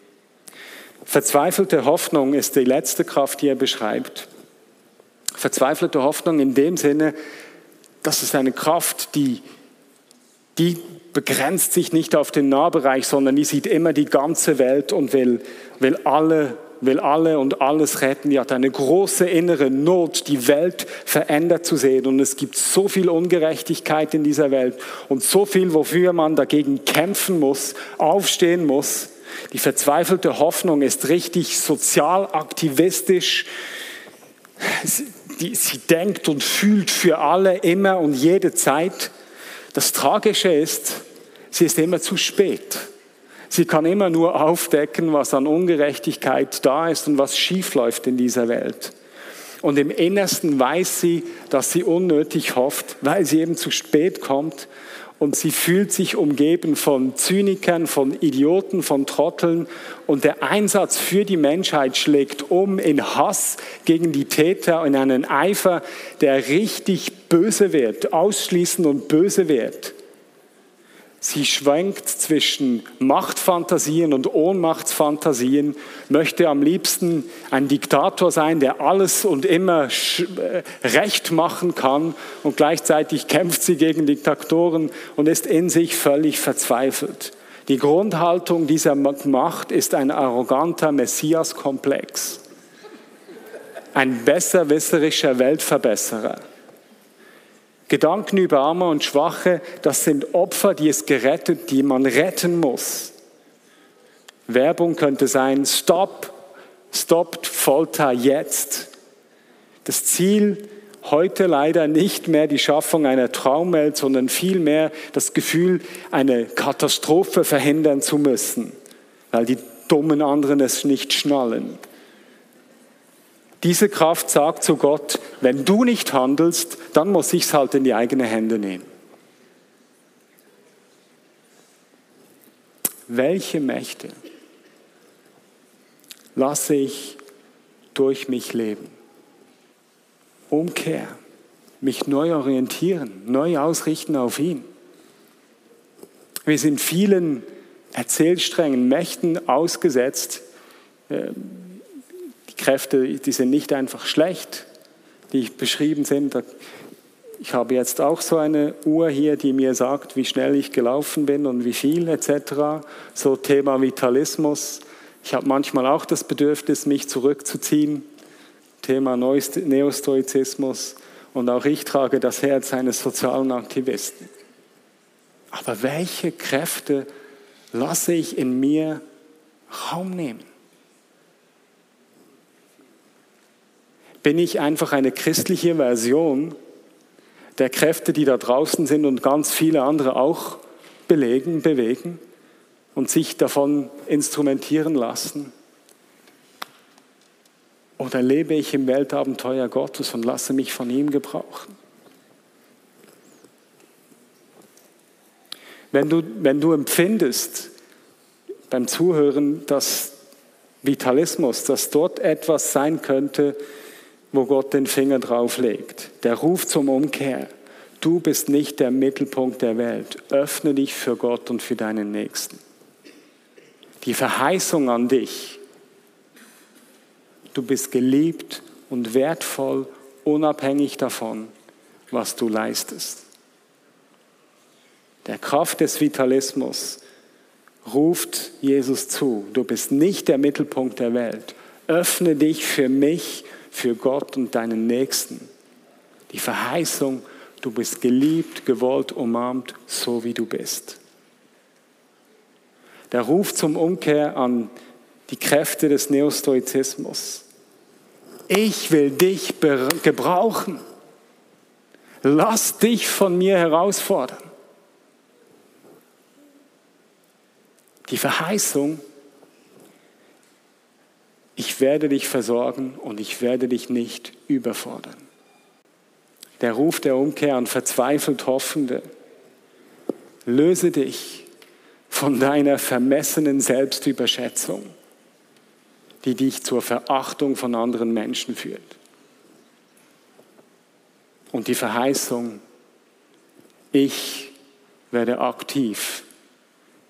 Verzweifelte 1.06 1.84
Hoffnung 1.84 2.34
ist 2.34 2.56
die 2.56 2.64
letzte 2.64 3.04
Kraft, 3.04 3.40
die 3.40 3.48
er 3.48 3.54
beschreibt. 3.54 4.26
Verzweifelte 5.34 6.02
Hoffnung 6.02 6.40
in 6.40 6.54
dem 6.54 6.76
Sinne, 6.76 7.14
dass 8.02 8.22
es 8.22 8.34
eine 8.34 8.50
Kraft, 8.50 9.14
die, 9.14 9.40
die 10.58 10.76
begrenzt 11.12 11.72
sich 11.72 11.92
nicht 11.92 12.16
auf 12.16 12.32
den 12.32 12.48
Nahbereich, 12.48 13.06
sondern 13.06 13.36
die 13.36 13.44
sieht 13.44 13.68
immer 13.68 13.92
die 13.92 14.06
ganze 14.06 14.58
Welt 14.58 14.92
und 14.92 15.12
will, 15.12 15.40
will 15.78 15.96
alle 16.04 16.58
will 16.80 17.00
alle 17.00 17.38
und 17.38 17.60
alles 17.60 18.02
retten. 18.02 18.30
Die 18.30 18.38
hat 18.38 18.52
eine 18.52 18.70
große 18.70 19.28
innere 19.28 19.70
Not, 19.70 20.28
die 20.28 20.48
Welt 20.48 20.86
verändert 21.04 21.64
zu 21.64 21.76
sehen. 21.76 22.06
Und 22.06 22.20
es 22.20 22.36
gibt 22.36 22.56
so 22.56 22.88
viel 22.88 23.08
Ungerechtigkeit 23.08 24.14
in 24.14 24.24
dieser 24.24 24.50
Welt 24.50 24.78
und 25.08 25.22
so 25.22 25.46
viel, 25.46 25.74
wofür 25.74 26.12
man 26.12 26.36
dagegen 26.36 26.84
kämpfen 26.84 27.40
muss, 27.40 27.74
aufstehen 27.98 28.66
muss. 28.66 29.10
Die 29.52 29.58
verzweifelte 29.58 30.38
Hoffnung 30.38 30.82
ist 30.82 31.08
richtig 31.08 31.58
sozial 31.58 32.28
aktivistisch. 32.32 33.46
Sie, 34.84 35.54
sie 35.54 35.78
denkt 35.78 36.28
und 36.28 36.42
fühlt 36.42 36.90
für 36.90 37.18
alle 37.18 37.58
immer 37.58 37.98
und 37.98 38.14
jede 38.14 38.54
Zeit. 38.54 39.10
Das 39.74 39.92
Tragische 39.92 40.48
ist, 40.48 41.02
sie 41.50 41.66
ist 41.66 41.78
immer 41.78 42.00
zu 42.00 42.16
spät. 42.16 42.78
Sie 43.48 43.64
kann 43.64 43.87
immer 43.87 44.11
nur 44.11 44.40
aufdecken, 44.40 45.12
was 45.12 45.35
an 45.35 45.46
Ungerechtigkeit 45.46 46.64
da 46.64 46.88
ist 46.88 47.09
und 47.09 47.18
was 47.18 47.38
schiefläuft 47.38 48.06
in 48.06 48.16
dieser 48.16 48.48
Welt. 48.48 48.92
Und 49.62 49.78
im 49.78 49.90
Innersten 49.90 50.61
weiß 50.61 51.00
sie, 51.00 51.24
dass 51.50 51.72
sie 51.72 51.82
unnötig 51.82 52.56
hofft, 52.56 52.96
weil 53.00 53.24
sie 53.24 53.40
eben 53.40 53.56
zu 53.56 53.70
spät 53.70 54.20
kommt 54.20 54.68
und 55.18 55.35
sie 55.35 55.50
fühlt 55.50 55.92
sich 55.92 56.16
umgeben 56.16 56.76
von 56.76 57.16
Zynikern, 57.16 57.87
von 57.87 58.16
Idioten, 58.20 58.82
von 58.82 59.06
Trotteln 59.06 59.66
und 60.06 60.24
der 60.24 60.42
Einsatz 60.42 60.98
für 60.98 61.24
die 61.24 61.38
Menschheit 61.38 61.96
schlägt 61.96 62.50
um 62.50 62.78
in 62.78 63.02
Hass 63.02 63.56
gegen 63.87 64.12
die 64.12 64.26
Täter, 64.26 64.85
in 64.85 64.94
einen 64.94 65.24
Eifer, 65.24 65.82
der 66.20 66.48
richtig 66.48 67.28
böse 67.28 67.72
wird, 67.72 68.12
ausschließend 68.12 68.87
und 68.87 69.09
böse 69.09 69.48
wird. 69.48 69.94
Sie 71.18 71.46
schwenkt 71.46 72.09
zwischen 72.09 72.85
Machtfantasien 72.98 74.12
und 74.12 74.33
Ohnmachtsfantasien, 74.33 75.74
möchte 76.09 76.48
am 76.48 76.62
liebsten 76.62 77.24
ein 77.50 77.68
Diktator 77.68 78.31
sein, 78.31 78.61
der 78.61 78.81
alles 78.81 79.24
und 79.24 79.44
immer 79.44 79.88
äh, 79.88 80.62
recht 80.87 81.33
machen 81.33 81.74
kann 81.74 82.14
und 82.42 82.57
gleichzeitig 82.57 83.29
kämpft 83.29 83.62
sie 83.62 83.76
gegen 83.76 84.07
Diktatoren 84.07 84.90
und 85.16 85.26
ist 85.26 85.46
in 85.46 85.70
sich 85.70 85.96
völlig 85.96 86.38
verzweifelt. 86.38 87.33
Die 87.68 87.79
Grundhaltung 87.79 88.66
dieser 88.68 88.94
Macht 88.94 89.72
ist 89.72 89.94
ein 89.94 90.12
arroganter 90.12 90.92
Messiaskomplex, 90.92 92.40
ein 93.94 94.24
besserwisserischer 94.24 95.38
Weltverbesserer. 95.38 96.37
Gedanken 97.88 98.38
über 98.38 98.61
Arme 98.61 98.88
und 98.88 99.05
Schwache, 99.05 99.61
das 99.83 100.05
sind 100.05 100.35
Opfer, 100.35 100.75
die 100.75 100.88
es 100.88 101.07
gerettet, 101.07 101.70
die 101.70 101.83
man 101.83 102.05
retten 102.05 102.59
muss. 102.59 103.12
Werbung 104.49 104.96
könnte 104.96 105.29
sein, 105.29 105.66
stop, 105.66 106.33
stoppt 106.92 107.46
Folter 107.46 108.12
jetzt. 108.12 108.88
Das 109.85 110.05
Ziel 110.05 110.68
heute 111.11 111.46
leider 111.46 111.87
nicht 111.87 112.29
mehr 112.29 112.49
die 112.49 112.59
Schaffung 112.59 113.07
einer 113.07 113.31
Traumwelt, 113.31 113.96
sondern 113.96 114.29
vielmehr 114.29 114.90
das 115.12 115.33
Gefühl, 115.33 115.81
eine 116.11 116.44
Katastrophe 116.46 117.44
verhindern 117.44 118.03
zu 118.03 118.18
müssen, 118.18 118.72
weil 119.31 119.46
die 119.46 119.59
dummen 119.88 120.22
anderen 120.22 120.61
es 120.61 120.85
nicht 120.85 121.12
schnallen. 121.12 121.79
Diese 123.66 123.88
Kraft 123.88 124.31
sagt 124.31 124.62
zu 124.62 124.76
Gott, 124.76 125.18
wenn 125.40 125.64
du 125.64 125.83
nicht 125.83 126.12
handelst, 126.12 126.79
dann 126.92 127.11
muss 127.11 127.33
ich 127.33 127.42
es 127.42 127.52
halt 127.52 127.74
in 127.74 127.83
die 127.83 127.94
eigenen 127.94 128.24
Hände 128.24 128.61
nehmen. 128.61 128.85
Welche 133.09 133.59
Mächte 133.59 134.11
lasse 136.37 136.76
ich 136.76 137.18
durch 137.92 138.29
mich 138.29 138.52
leben? 138.52 138.87
Umkehr, 140.48 141.09
mich 141.81 142.07
neu 142.07 142.37
orientieren, 142.37 143.22
neu 143.26 143.59
ausrichten 143.59 144.14
auf 144.14 144.38
ihn. 144.38 144.64
Wir 146.44 146.61
sind 146.61 146.81
vielen 146.81 147.42
Erzählsträngen, 147.94 148.87
Mächten 148.87 149.48
ausgesetzt, 149.48 150.42
ähm, 151.11 151.65
Kräfte, 152.56 153.06
die 153.06 153.32
sind 153.32 153.50
nicht 153.50 153.72
einfach 153.72 154.06
schlecht, 154.06 154.66
die 155.32 155.48
beschrieben 155.50 156.04
sind. 156.04 156.36
Ich 157.38 157.52
habe 157.52 157.74
jetzt 157.74 158.00
auch 158.00 158.20
so 158.20 158.38
eine 158.38 158.74
Uhr 158.84 159.10
hier, 159.10 159.36
die 159.36 159.52
mir 159.52 159.74
sagt, 159.74 160.16
wie 160.16 160.24
schnell 160.24 160.54
ich 160.54 160.72
gelaufen 160.72 161.26
bin 161.26 161.46
und 161.46 161.64
wie 161.64 161.74
viel 161.74 162.08
etc. 162.08 162.84
So 163.14 163.36
Thema 163.36 163.80
Vitalismus. 163.80 164.80
Ich 165.22 165.34
habe 165.34 165.46
manchmal 165.46 165.86
auch 165.86 166.04
das 166.04 166.24
Bedürfnis, 166.24 166.86
mich 166.86 167.08
zurückzuziehen. 167.08 168.02
Thema 168.80 169.16
Neostoizismus. 169.16 170.94
Und 171.34 171.50
auch 171.50 171.64
ich 171.66 171.84
trage 171.84 172.20
das 172.20 172.42
Herz 172.42 172.72
eines 172.72 173.02
sozialen 173.02 173.52
Aktivisten. 173.52 174.28
Aber 175.50 175.82
welche 175.82 176.32
Kräfte 176.32 177.06
lasse 177.72 178.14
ich 178.14 178.38
in 178.38 178.58
mir 178.60 179.00
Raum 179.92 180.10
nehmen? 180.10 180.55
Bin 184.26 184.40
ich 184.40 184.58
einfach 184.58 184.90
eine 184.90 185.12
christliche 185.12 185.76
Version 185.76 186.56
der 187.58 187.70
Kräfte, 187.70 188.12
die 188.12 188.24
da 188.24 188.36
draußen 188.36 188.88
sind 188.88 189.04
und 189.04 189.22
ganz 189.22 189.52
viele 189.52 189.84
andere 189.84 190.16
auch 190.16 190.58
belegen, 191.06 191.62
bewegen 191.62 192.18
und 192.96 193.08
sich 193.08 193.36
davon 193.36 193.88
instrumentieren 194.08 194.96
lassen? 194.96 195.52
Oder 197.98 198.20
lebe 198.20 198.54
ich 198.54 198.74
im 198.74 198.88
Weltabenteuer 198.88 199.68
Gottes 199.68 200.12
und 200.12 200.24
lasse 200.24 200.52
mich 200.52 200.72
von 200.72 200.90
ihm 200.90 201.10
gebrauchen? 201.10 201.76
Wenn 205.92 206.08
du, 206.08 206.24
wenn 206.40 206.60
du 206.60 206.72
empfindest 206.72 207.70
beim 208.70 208.88
Zuhören, 208.88 209.64
dass 209.66 210.14
Vitalismus, 210.82 211.62
dass 211.62 211.90
dort 211.90 212.18
etwas 212.18 212.72
sein 212.72 213.02
könnte, 213.02 213.54
wo 214.32 214.44
Gott 214.44 214.74
den 214.74 214.86
Finger 214.86 215.18
drauf 215.18 215.58
legt. 215.58 216.10
Der 216.24 216.34
Ruf 216.34 216.66
zum 216.66 216.88
Umkehr. 216.88 217.48
Du 218.00 218.20
bist 218.20 218.48
nicht 218.48 218.80
der 218.80 218.90
Mittelpunkt 218.90 219.62
der 219.62 219.78
Welt. 219.78 220.22
Öffne 220.30 220.74
dich 220.74 220.94
für 220.94 221.16
Gott 221.16 221.50
und 221.50 221.62
für 221.62 221.76
deinen 221.76 222.12
Nächsten. 222.12 222.58
Die 224.04 224.14
Verheißung 224.14 224.90
an 224.90 225.08
dich. 225.08 225.58
Du 227.54 227.62
bist 227.62 227.90
geliebt 227.90 228.62
und 228.90 229.14
wertvoll, 229.14 229.86
unabhängig 230.24 230.98
davon, 230.98 231.48
was 232.10 232.36
du 232.36 232.48
leistest. 232.48 233.24
Der 235.26 235.38
Kraft 235.38 235.80
des 235.80 236.00
Vitalismus 236.00 237.00
ruft 237.92 238.52
Jesus 238.60 239.08
zu. 239.08 239.46
Du 239.52 239.64
bist 239.64 239.90
nicht 239.90 240.28
der 240.28 240.38
Mittelpunkt 240.38 241.00
der 241.00 241.14
Welt. 241.14 241.54
Öffne 241.88 242.36
dich 242.36 242.64
für 242.64 242.88
mich 242.88 243.44
für 243.76 243.94
Gott 243.94 244.38
und 244.38 244.54
deinen 244.54 244.86
Nächsten. 244.86 245.46
Die 246.32 246.38
Verheißung, 246.38 247.22
du 247.60 247.70
bist 247.70 248.00
geliebt, 248.00 248.64
gewollt, 248.64 249.12
umarmt, 249.12 249.74
so 249.86 250.24
wie 250.24 250.32
du 250.32 250.46
bist. 250.46 250.98
Der 253.12 253.20
Ruf 253.20 253.54
zum 253.54 253.76
Umkehr 253.76 254.38
an 254.38 254.70
die 255.28 255.36
Kräfte 255.36 255.90
des 255.90 256.08
Neostoizismus. 256.08 257.44
Ich 258.48 258.90
will 258.92 259.10
dich 259.10 259.52
gebrauchen. 260.02 260.80
Lass 262.22 262.78
dich 262.78 263.06
von 263.06 263.36
mir 263.36 263.58
herausfordern. 263.58 264.42
Die 268.08 268.16
Verheißung, 268.16 269.00
ich 271.56 271.80
werde 271.80 272.10
dich 272.10 272.28
versorgen 272.28 272.94
und 273.02 273.18
ich 273.18 273.40
werde 273.40 273.66
dich 273.66 273.88
nicht 273.88 274.32
überfordern. 274.46 275.16
Der 276.60 276.72
Ruf 276.72 277.00
der 277.00 277.16
Umkehr 277.16 277.56
an 277.56 277.66
verzweifelt 277.66 278.46
Hoffende, 278.46 279.02
löse 280.44 280.90
dich 280.90 281.44
von 282.10 282.38
deiner 282.38 282.78
vermessenen 282.78 283.60
Selbstüberschätzung, 283.60 284.84
die 286.24 286.34
dich 286.34 286.62
zur 286.62 286.82
Verachtung 286.82 287.56
von 287.56 287.74
anderen 287.74 288.12
Menschen 288.12 288.54
führt. 288.54 288.80
Und 291.52 291.68
die 291.68 291.74
Verheißung, 291.74 292.60
ich 293.92 294.50
werde 295.10 295.40
aktiv, 295.40 296.22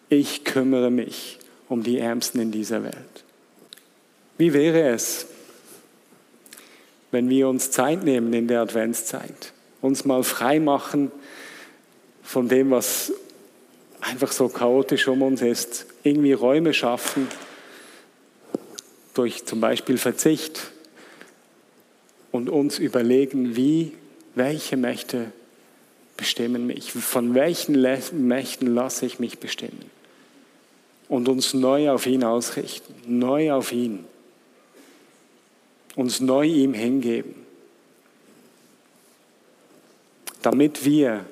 ich 0.09 0.45
kümmere 0.45 0.91
mich 0.91 1.39
um 1.69 1.83
die 1.83 1.99
Ärmsten 1.99 2.41
in 2.41 2.53
dieser 2.53 2.85
Welt. 2.85 3.26
Wie 4.39 4.53
wäre 4.53 4.91
es, 4.91 5.27
wenn 7.11 7.29
wir 7.31 7.49
uns 7.49 7.71
Zeit 7.71 8.05
nehmen 8.05 8.33
in 8.33 8.49
der 8.49 8.61
Adventszeit, 8.61 9.53
uns 9.81 10.05
mal 10.05 10.23
frei 10.23 10.61
machen 10.61 11.11
von 12.23 12.49
dem, 12.49 12.71
was 12.71 13.13
einfach 14.01 14.33
so 14.33 14.49
chaotisch 14.49 15.09
um 15.09 15.23
uns 15.23 15.41
ist, 15.41 15.87
irgendwie 16.03 16.33
Räume 16.33 16.75
schaffen 16.75 17.29
durch 19.15 19.47
zum 19.47 19.61
Beispiel 19.61 19.97
Verzicht 19.97 20.73
und 22.31 22.51
uns 22.51 22.79
überlegen, 22.79 23.57
wie, 23.57 23.93
welche 24.35 24.77
Mächte 24.77 25.33
bestimmen 26.17 26.67
mich, 26.67 26.93
von 26.93 27.35
welchen 27.35 27.81
Mächten 28.29 28.75
lasse 28.75 29.07
ich 29.07 29.19
mich 29.19 29.39
bestimmen 29.39 29.91
und 31.09 31.29
uns 31.29 31.55
neu 31.55 31.91
auf 31.91 32.07
ihn 32.07 32.25
ausrichten, 32.25 32.95
neu 33.07 33.53
auf 33.53 33.73
ihn 33.73 34.05
uns 35.97 36.21
neu 36.21 36.45
ihm 36.47 36.75
hingeben, 36.75 37.35
damit 40.43 40.85
wir 40.85 41.25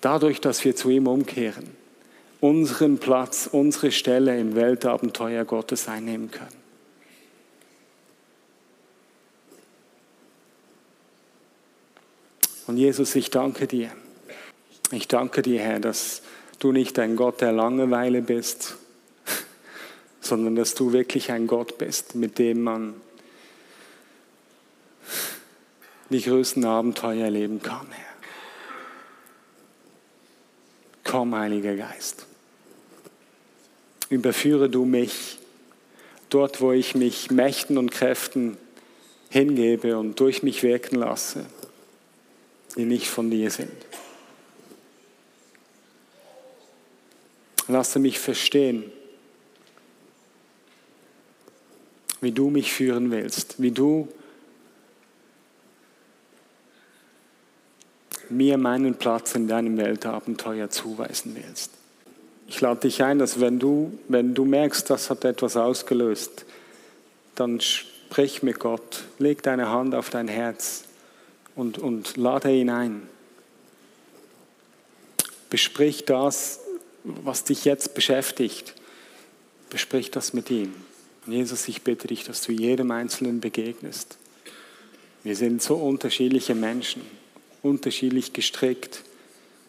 dadurch, 0.00 0.40
dass 0.40 0.64
wir 0.64 0.76
zu 0.76 0.90
ihm 0.90 1.06
umkehren, 1.06 1.70
unseren 2.40 2.98
Platz, 2.98 3.48
unsere 3.50 3.92
Stelle 3.92 4.38
im 4.38 4.54
Weltabenteuer 4.54 5.44
Gottes 5.44 5.88
einnehmen 5.88 6.30
können. 6.30 6.66
Und 12.66 12.76
Jesus, 12.76 13.14
ich 13.14 13.30
danke 13.30 13.68
dir. 13.68 13.92
Ich 14.90 15.06
danke 15.06 15.42
dir, 15.42 15.60
Herr, 15.60 15.78
dass 15.78 16.22
du 16.58 16.72
nicht 16.72 16.98
ein 16.98 17.16
Gott 17.16 17.40
der 17.40 17.52
Langeweile 17.52 18.22
bist, 18.22 18.76
sondern 20.26 20.56
dass 20.56 20.74
du 20.74 20.92
wirklich 20.92 21.32
ein 21.32 21.46
Gott 21.46 21.78
bist, 21.78 22.14
mit 22.14 22.38
dem 22.38 22.62
man 22.62 22.94
die 26.10 26.20
größten 26.20 26.64
Abenteuer 26.64 27.24
erleben 27.24 27.62
kann, 27.62 27.86
Herr. 27.90 28.06
Komm, 31.04 31.34
Heiliger 31.34 31.76
Geist. 31.76 32.26
Überführe 34.08 34.68
du 34.68 34.84
mich 34.84 35.38
dort, 36.30 36.60
wo 36.60 36.72
ich 36.72 36.94
mich 36.94 37.30
Mächten 37.30 37.78
und 37.78 37.90
Kräften 37.90 38.56
hingebe 39.30 39.98
und 39.98 40.18
durch 40.20 40.42
mich 40.42 40.62
wirken 40.62 40.96
lasse, 40.96 41.46
die 42.76 42.84
nicht 42.84 43.08
von 43.08 43.30
dir 43.30 43.50
sind. 43.50 43.72
Lasse 47.68 47.98
mich 47.98 48.18
verstehen, 48.18 48.84
wie 52.20 52.32
du 52.32 52.50
mich 52.50 52.72
führen 52.72 53.10
willst, 53.10 53.60
wie 53.60 53.70
du 53.70 54.08
mir 58.28 58.58
meinen 58.58 58.96
Platz 58.96 59.34
in 59.34 59.48
deinem 59.48 59.76
Weltabenteuer 59.76 60.70
zuweisen 60.70 61.36
willst. 61.36 61.70
Ich 62.48 62.60
lade 62.60 62.80
dich 62.80 63.02
ein, 63.02 63.18
dass 63.18 63.40
wenn 63.40 63.58
du, 63.58 63.98
wenn 64.08 64.34
du 64.34 64.44
merkst, 64.44 64.88
das 64.88 65.10
hat 65.10 65.24
etwas 65.24 65.56
ausgelöst, 65.56 66.44
dann 67.34 67.60
sprich 67.60 68.42
mit 68.42 68.60
Gott, 68.60 69.04
leg 69.18 69.42
deine 69.42 69.70
Hand 69.70 69.94
auf 69.94 70.10
dein 70.10 70.28
Herz 70.28 70.84
und, 71.54 71.78
und 71.78 72.16
lade 72.16 72.52
ihn 72.52 72.70
ein. 72.70 73.02
Besprich 75.50 76.04
das, 76.04 76.60
was 77.04 77.44
dich 77.44 77.64
jetzt 77.64 77.94
beschäftigt. 77.94 78.74
Besprich 79.70 80.10
das 80.10 80.32
mit 80.32 80.50
ihm. 80.50 80.74
Jesus, 81.26 81.66
ich 81.68 81.82
bitte 81.82 82.06
dich, 82.06 82.24
dass 82.24 82.42
du 82.42 82.52
jedem 82.52 82.90
Einzelnen 82.90 83.40
begegnest. 83.40 84.16
Wir 85.24 85.34
sind 85.34 85.60
so 85.60 85.74
unterschiedliche 85.74 86.54
Menschen, 86.54 87.02
unterschiedlich 87.62 88.32
gestrickt, 88.32 89.02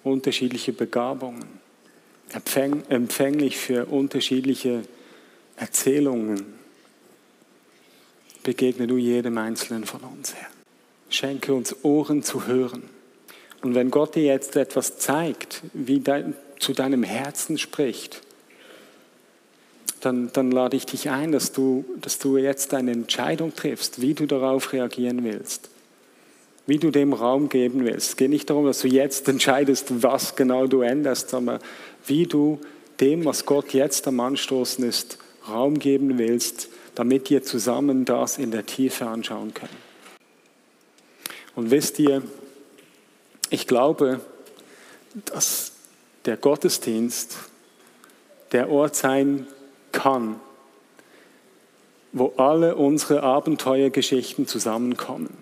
unterschiedliche 0.04 0.72
Begabungen, 0.72 1.46
empfänglich 2.90 3.58
für 3.58 3.86
unterschiedliche 3.88 4.84
Erzählungen. 5.56 6.46
Begegne 8.44 8.86
du 8.86 8.98
jedem 8.98 9.38
Einzelnen 9.40 9.86
von 9.86 10.02
uns, 10.02 10.36
Herr. 10.36 10.50
Schenke 11.10 11.54
uns 11.54 11.84
Ohren 11.84 12.22
zu 12.22 12.46
hören. 12.46 12.84
Und 13.64 13.74
wenn 13.74 13.90
Gott 13.90 14.16
dir 14.16 14.24
jetzt 14.24 14.56
etwas 14.56 15.00
zeigt, 15.00 15.64
wie 15.74 16.00
dein, 16.02 16.36
zu 16.60 16.74
deinem 16.74 17.04
Herzen 17.04 17.58
spricht, 17.58 18.22
dann, 20.06 20.32
dann 20.34 20.52
lade 20.52 20.78
ich 20.78 20.86
dich 20.86 21.10
ein, 21.10 21.32
dass 21.32 21.52
du, 21.52 21.86
dass 22.02 22.20
du 22.20 22.38
jetzt 22.38 22.74
eine 22.74 22.92
Entscheidung 22.92 23.56
triffst, 23.56 24.02
wie 24.02 24.14
du 24.14 24.26
darauf 24.26 24.74
reagieren 24.74 25.24
willst, 25.24 25.70
wie 26.66 26.78
du 26.78 26.92
dem 26.92 27.14
Raum 27.14 27.50
geben 27.50 27.86
willst. 27.86 28.10
Es 28.10 28.16
geht 28.18 28.30
nicht 28.30 28.50
darum, 28.50 28.66
dass 28.66 28.82
du 28.82 28.88
jetzt 28.88 29.28
entscheidest, 29.28 30.04
was 30.04 30.36
genau 30.36 30.68
du 30.68 30.82
änderst, 30.82 31.30
sondern 31.30 31.60
wie 32.06 32.26
du 32.26 32.60
dem, 33.00 33.26
was 33.26 33.46
Gott 33.46 33.74
jetzt 33.74 34.08
am 34.08 34.20
Anstoßen 34.20 34.84
ist, 34.84 35.18
Raum 35.48 35.80
geben 35.80 36.18
willst, 36.18 36.70
damit 36.96 37.30
ihr 37.32 37.44
zusammen 37.44 38.06
das 38.06 38.38
in 38.38 38.52
der 38.52 38.66
Tiefe 38.66 39.08
anschauen 39.08 39.54
könnt. 39.54 39.72
Und 41.56 41.72
wisst 41.72 42.00
ihr, 42.00 42.22
ich 43.50 43.66
glaube, 43.68 44.20
dass 45.26 45.72
der 46.26 46.38
Gottesdienst 46.38 47.38
der 48.52 48.70
Ort 48.70 48.96
sein 48.96 49.48
kann, 49.98 50.40
wo 52.12 52.34
alle 52.38 52.76
unsere 52.76 53.24
Abenteuergeschichten 53.24 54.46
zusammenkommen, 54.46 55.36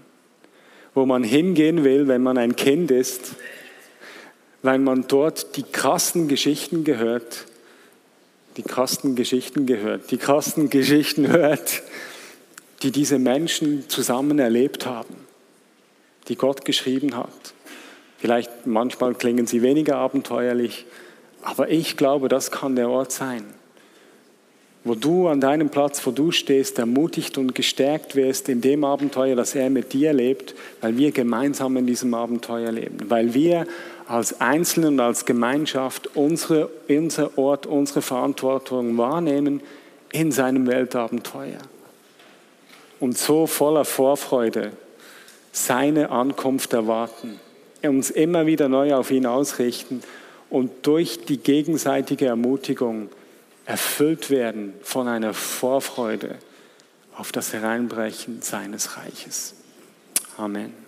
wo 0.94 1.06
man 1.06 1.24
hingehen 1.24 1.84
will, 1.84 2.08
wenn 2.08 2.24
man 2.24 2.38
ein 2.38 2.56
Kind 2.56 2.90
ist, 2.90 3.36
weil 4.64 4.80
man 4.80 5.08
dort 5.08 5.58
die 5.58 5.64
krassen 5.64 6.30
Geschichten 6.30 6.86
gehört, 6.86 7.46
die 8.56 8.64
krassen 8.64 9.16
Geschichten 9.16 9.66
gehört, 9.66 10.12
die 10.12 10.18
krassen 10.18 10.70
Geschichten 10.70 11.28
hört, 11.28 11.84
die 12.82 12.92
diese 12.92 13.20
Menschen 13.20 13.90
zusammen 13.90 14.40
erlebt 14.40 14.86
haben, 14.86 15.16
die 16.30 16.38
Gott 16.38 16.64
geschrieben 16.64 17.16
hat. 17.18 17.54
Vielleicht 18.18 18.66
manchmal 18.66 19.16
klingen 19.16 19.48
sie 19.48 19.62
weniger 19.62 19.98
abenteuerlich, 19.98 20.86
aber 21.44 21.70
ich 21.70 21.98
glaube, 21.98 22.30
das 22.30 22.52
kann 22.52 22.76
der 22.76 22.90
Ort 22.90 23.12
sein, 23.12 23.44
wo 24.86 24.94
du 24.94 25.28
an 25.28 25.42
deinem 25.42 25.70
Platz, 25.70 26.06
wo 26.06 26.12
du 26.12 26.32
stehst, 26.32 26.78
ermutigt 26.78 27.40
und 27.40 27.56
gestärkt 27.56 28.16
wirst 28.16 28.48
in 28.50 28.62
dem 28.62 28.84
Abenteuer, 28.84 29.36
das 29.36 29.56
er 29.56 29.72
mit 29.72 29.94
dir 29.94 30.14
lebt, 30.14 30.54
weil 30.80 30.96
wir 30.96 31.12
gemeinsam 31.12 31.76
in 31.76 31.88
diesem 31.88 32.14
Abenteuer 32.14 32.72
leben, 32.72 33.10
weil 33.10 33.34
wir 33.34 33.66
als 34.08 34.40
Einzelne 34.40 34.90
und 34.90 35.00
als 35.00 35.26
Gemeinschaft 35.26 36.16
unsere, 36.16 36.70
unser 36.88 37.36
Ort, 37.36 37.66
unsere 37.66 38.04
Verantwortung 38.04 38.96
wahrnehmen 39.00 39.62
in 40.12 40.32
seinem 40.32 40.68
Weltabenteuer. 40.68 41.58
Und 43.00 43.18
so 43.18 43.48
voller 43.48 43.86
Vorfreude 43.86 44.72
seine 45.52 46.12
Ankunft 46.12 46.74
erwarten, 46.74 47.40
uns 47.82 48.12
immer 48.12 48.46
wieder 48.46 48.70
neu 48.70 48.94
auf 48.94 49.10
ihn 49.10 49.26
ausrichten 49.26 50.02
und 50.52 50.70
durch 50.84 51.26
die 51.26 51.38
gegenseitige 51.38 52.28
Ermutigung 52.28 53.10
erfüllt 53.66 54.30
werden 54.30 54.74
von 54.82 55.08
einer 55.08 55.34
Vorfreude 55.34 56.38
auf 57.16 57.32
das 57.32 57.54
Hereinbrechen 57.54 58.42
seines 58.42 58.98
Reiches. 58.98 59.56
Amen. 60.38 60.85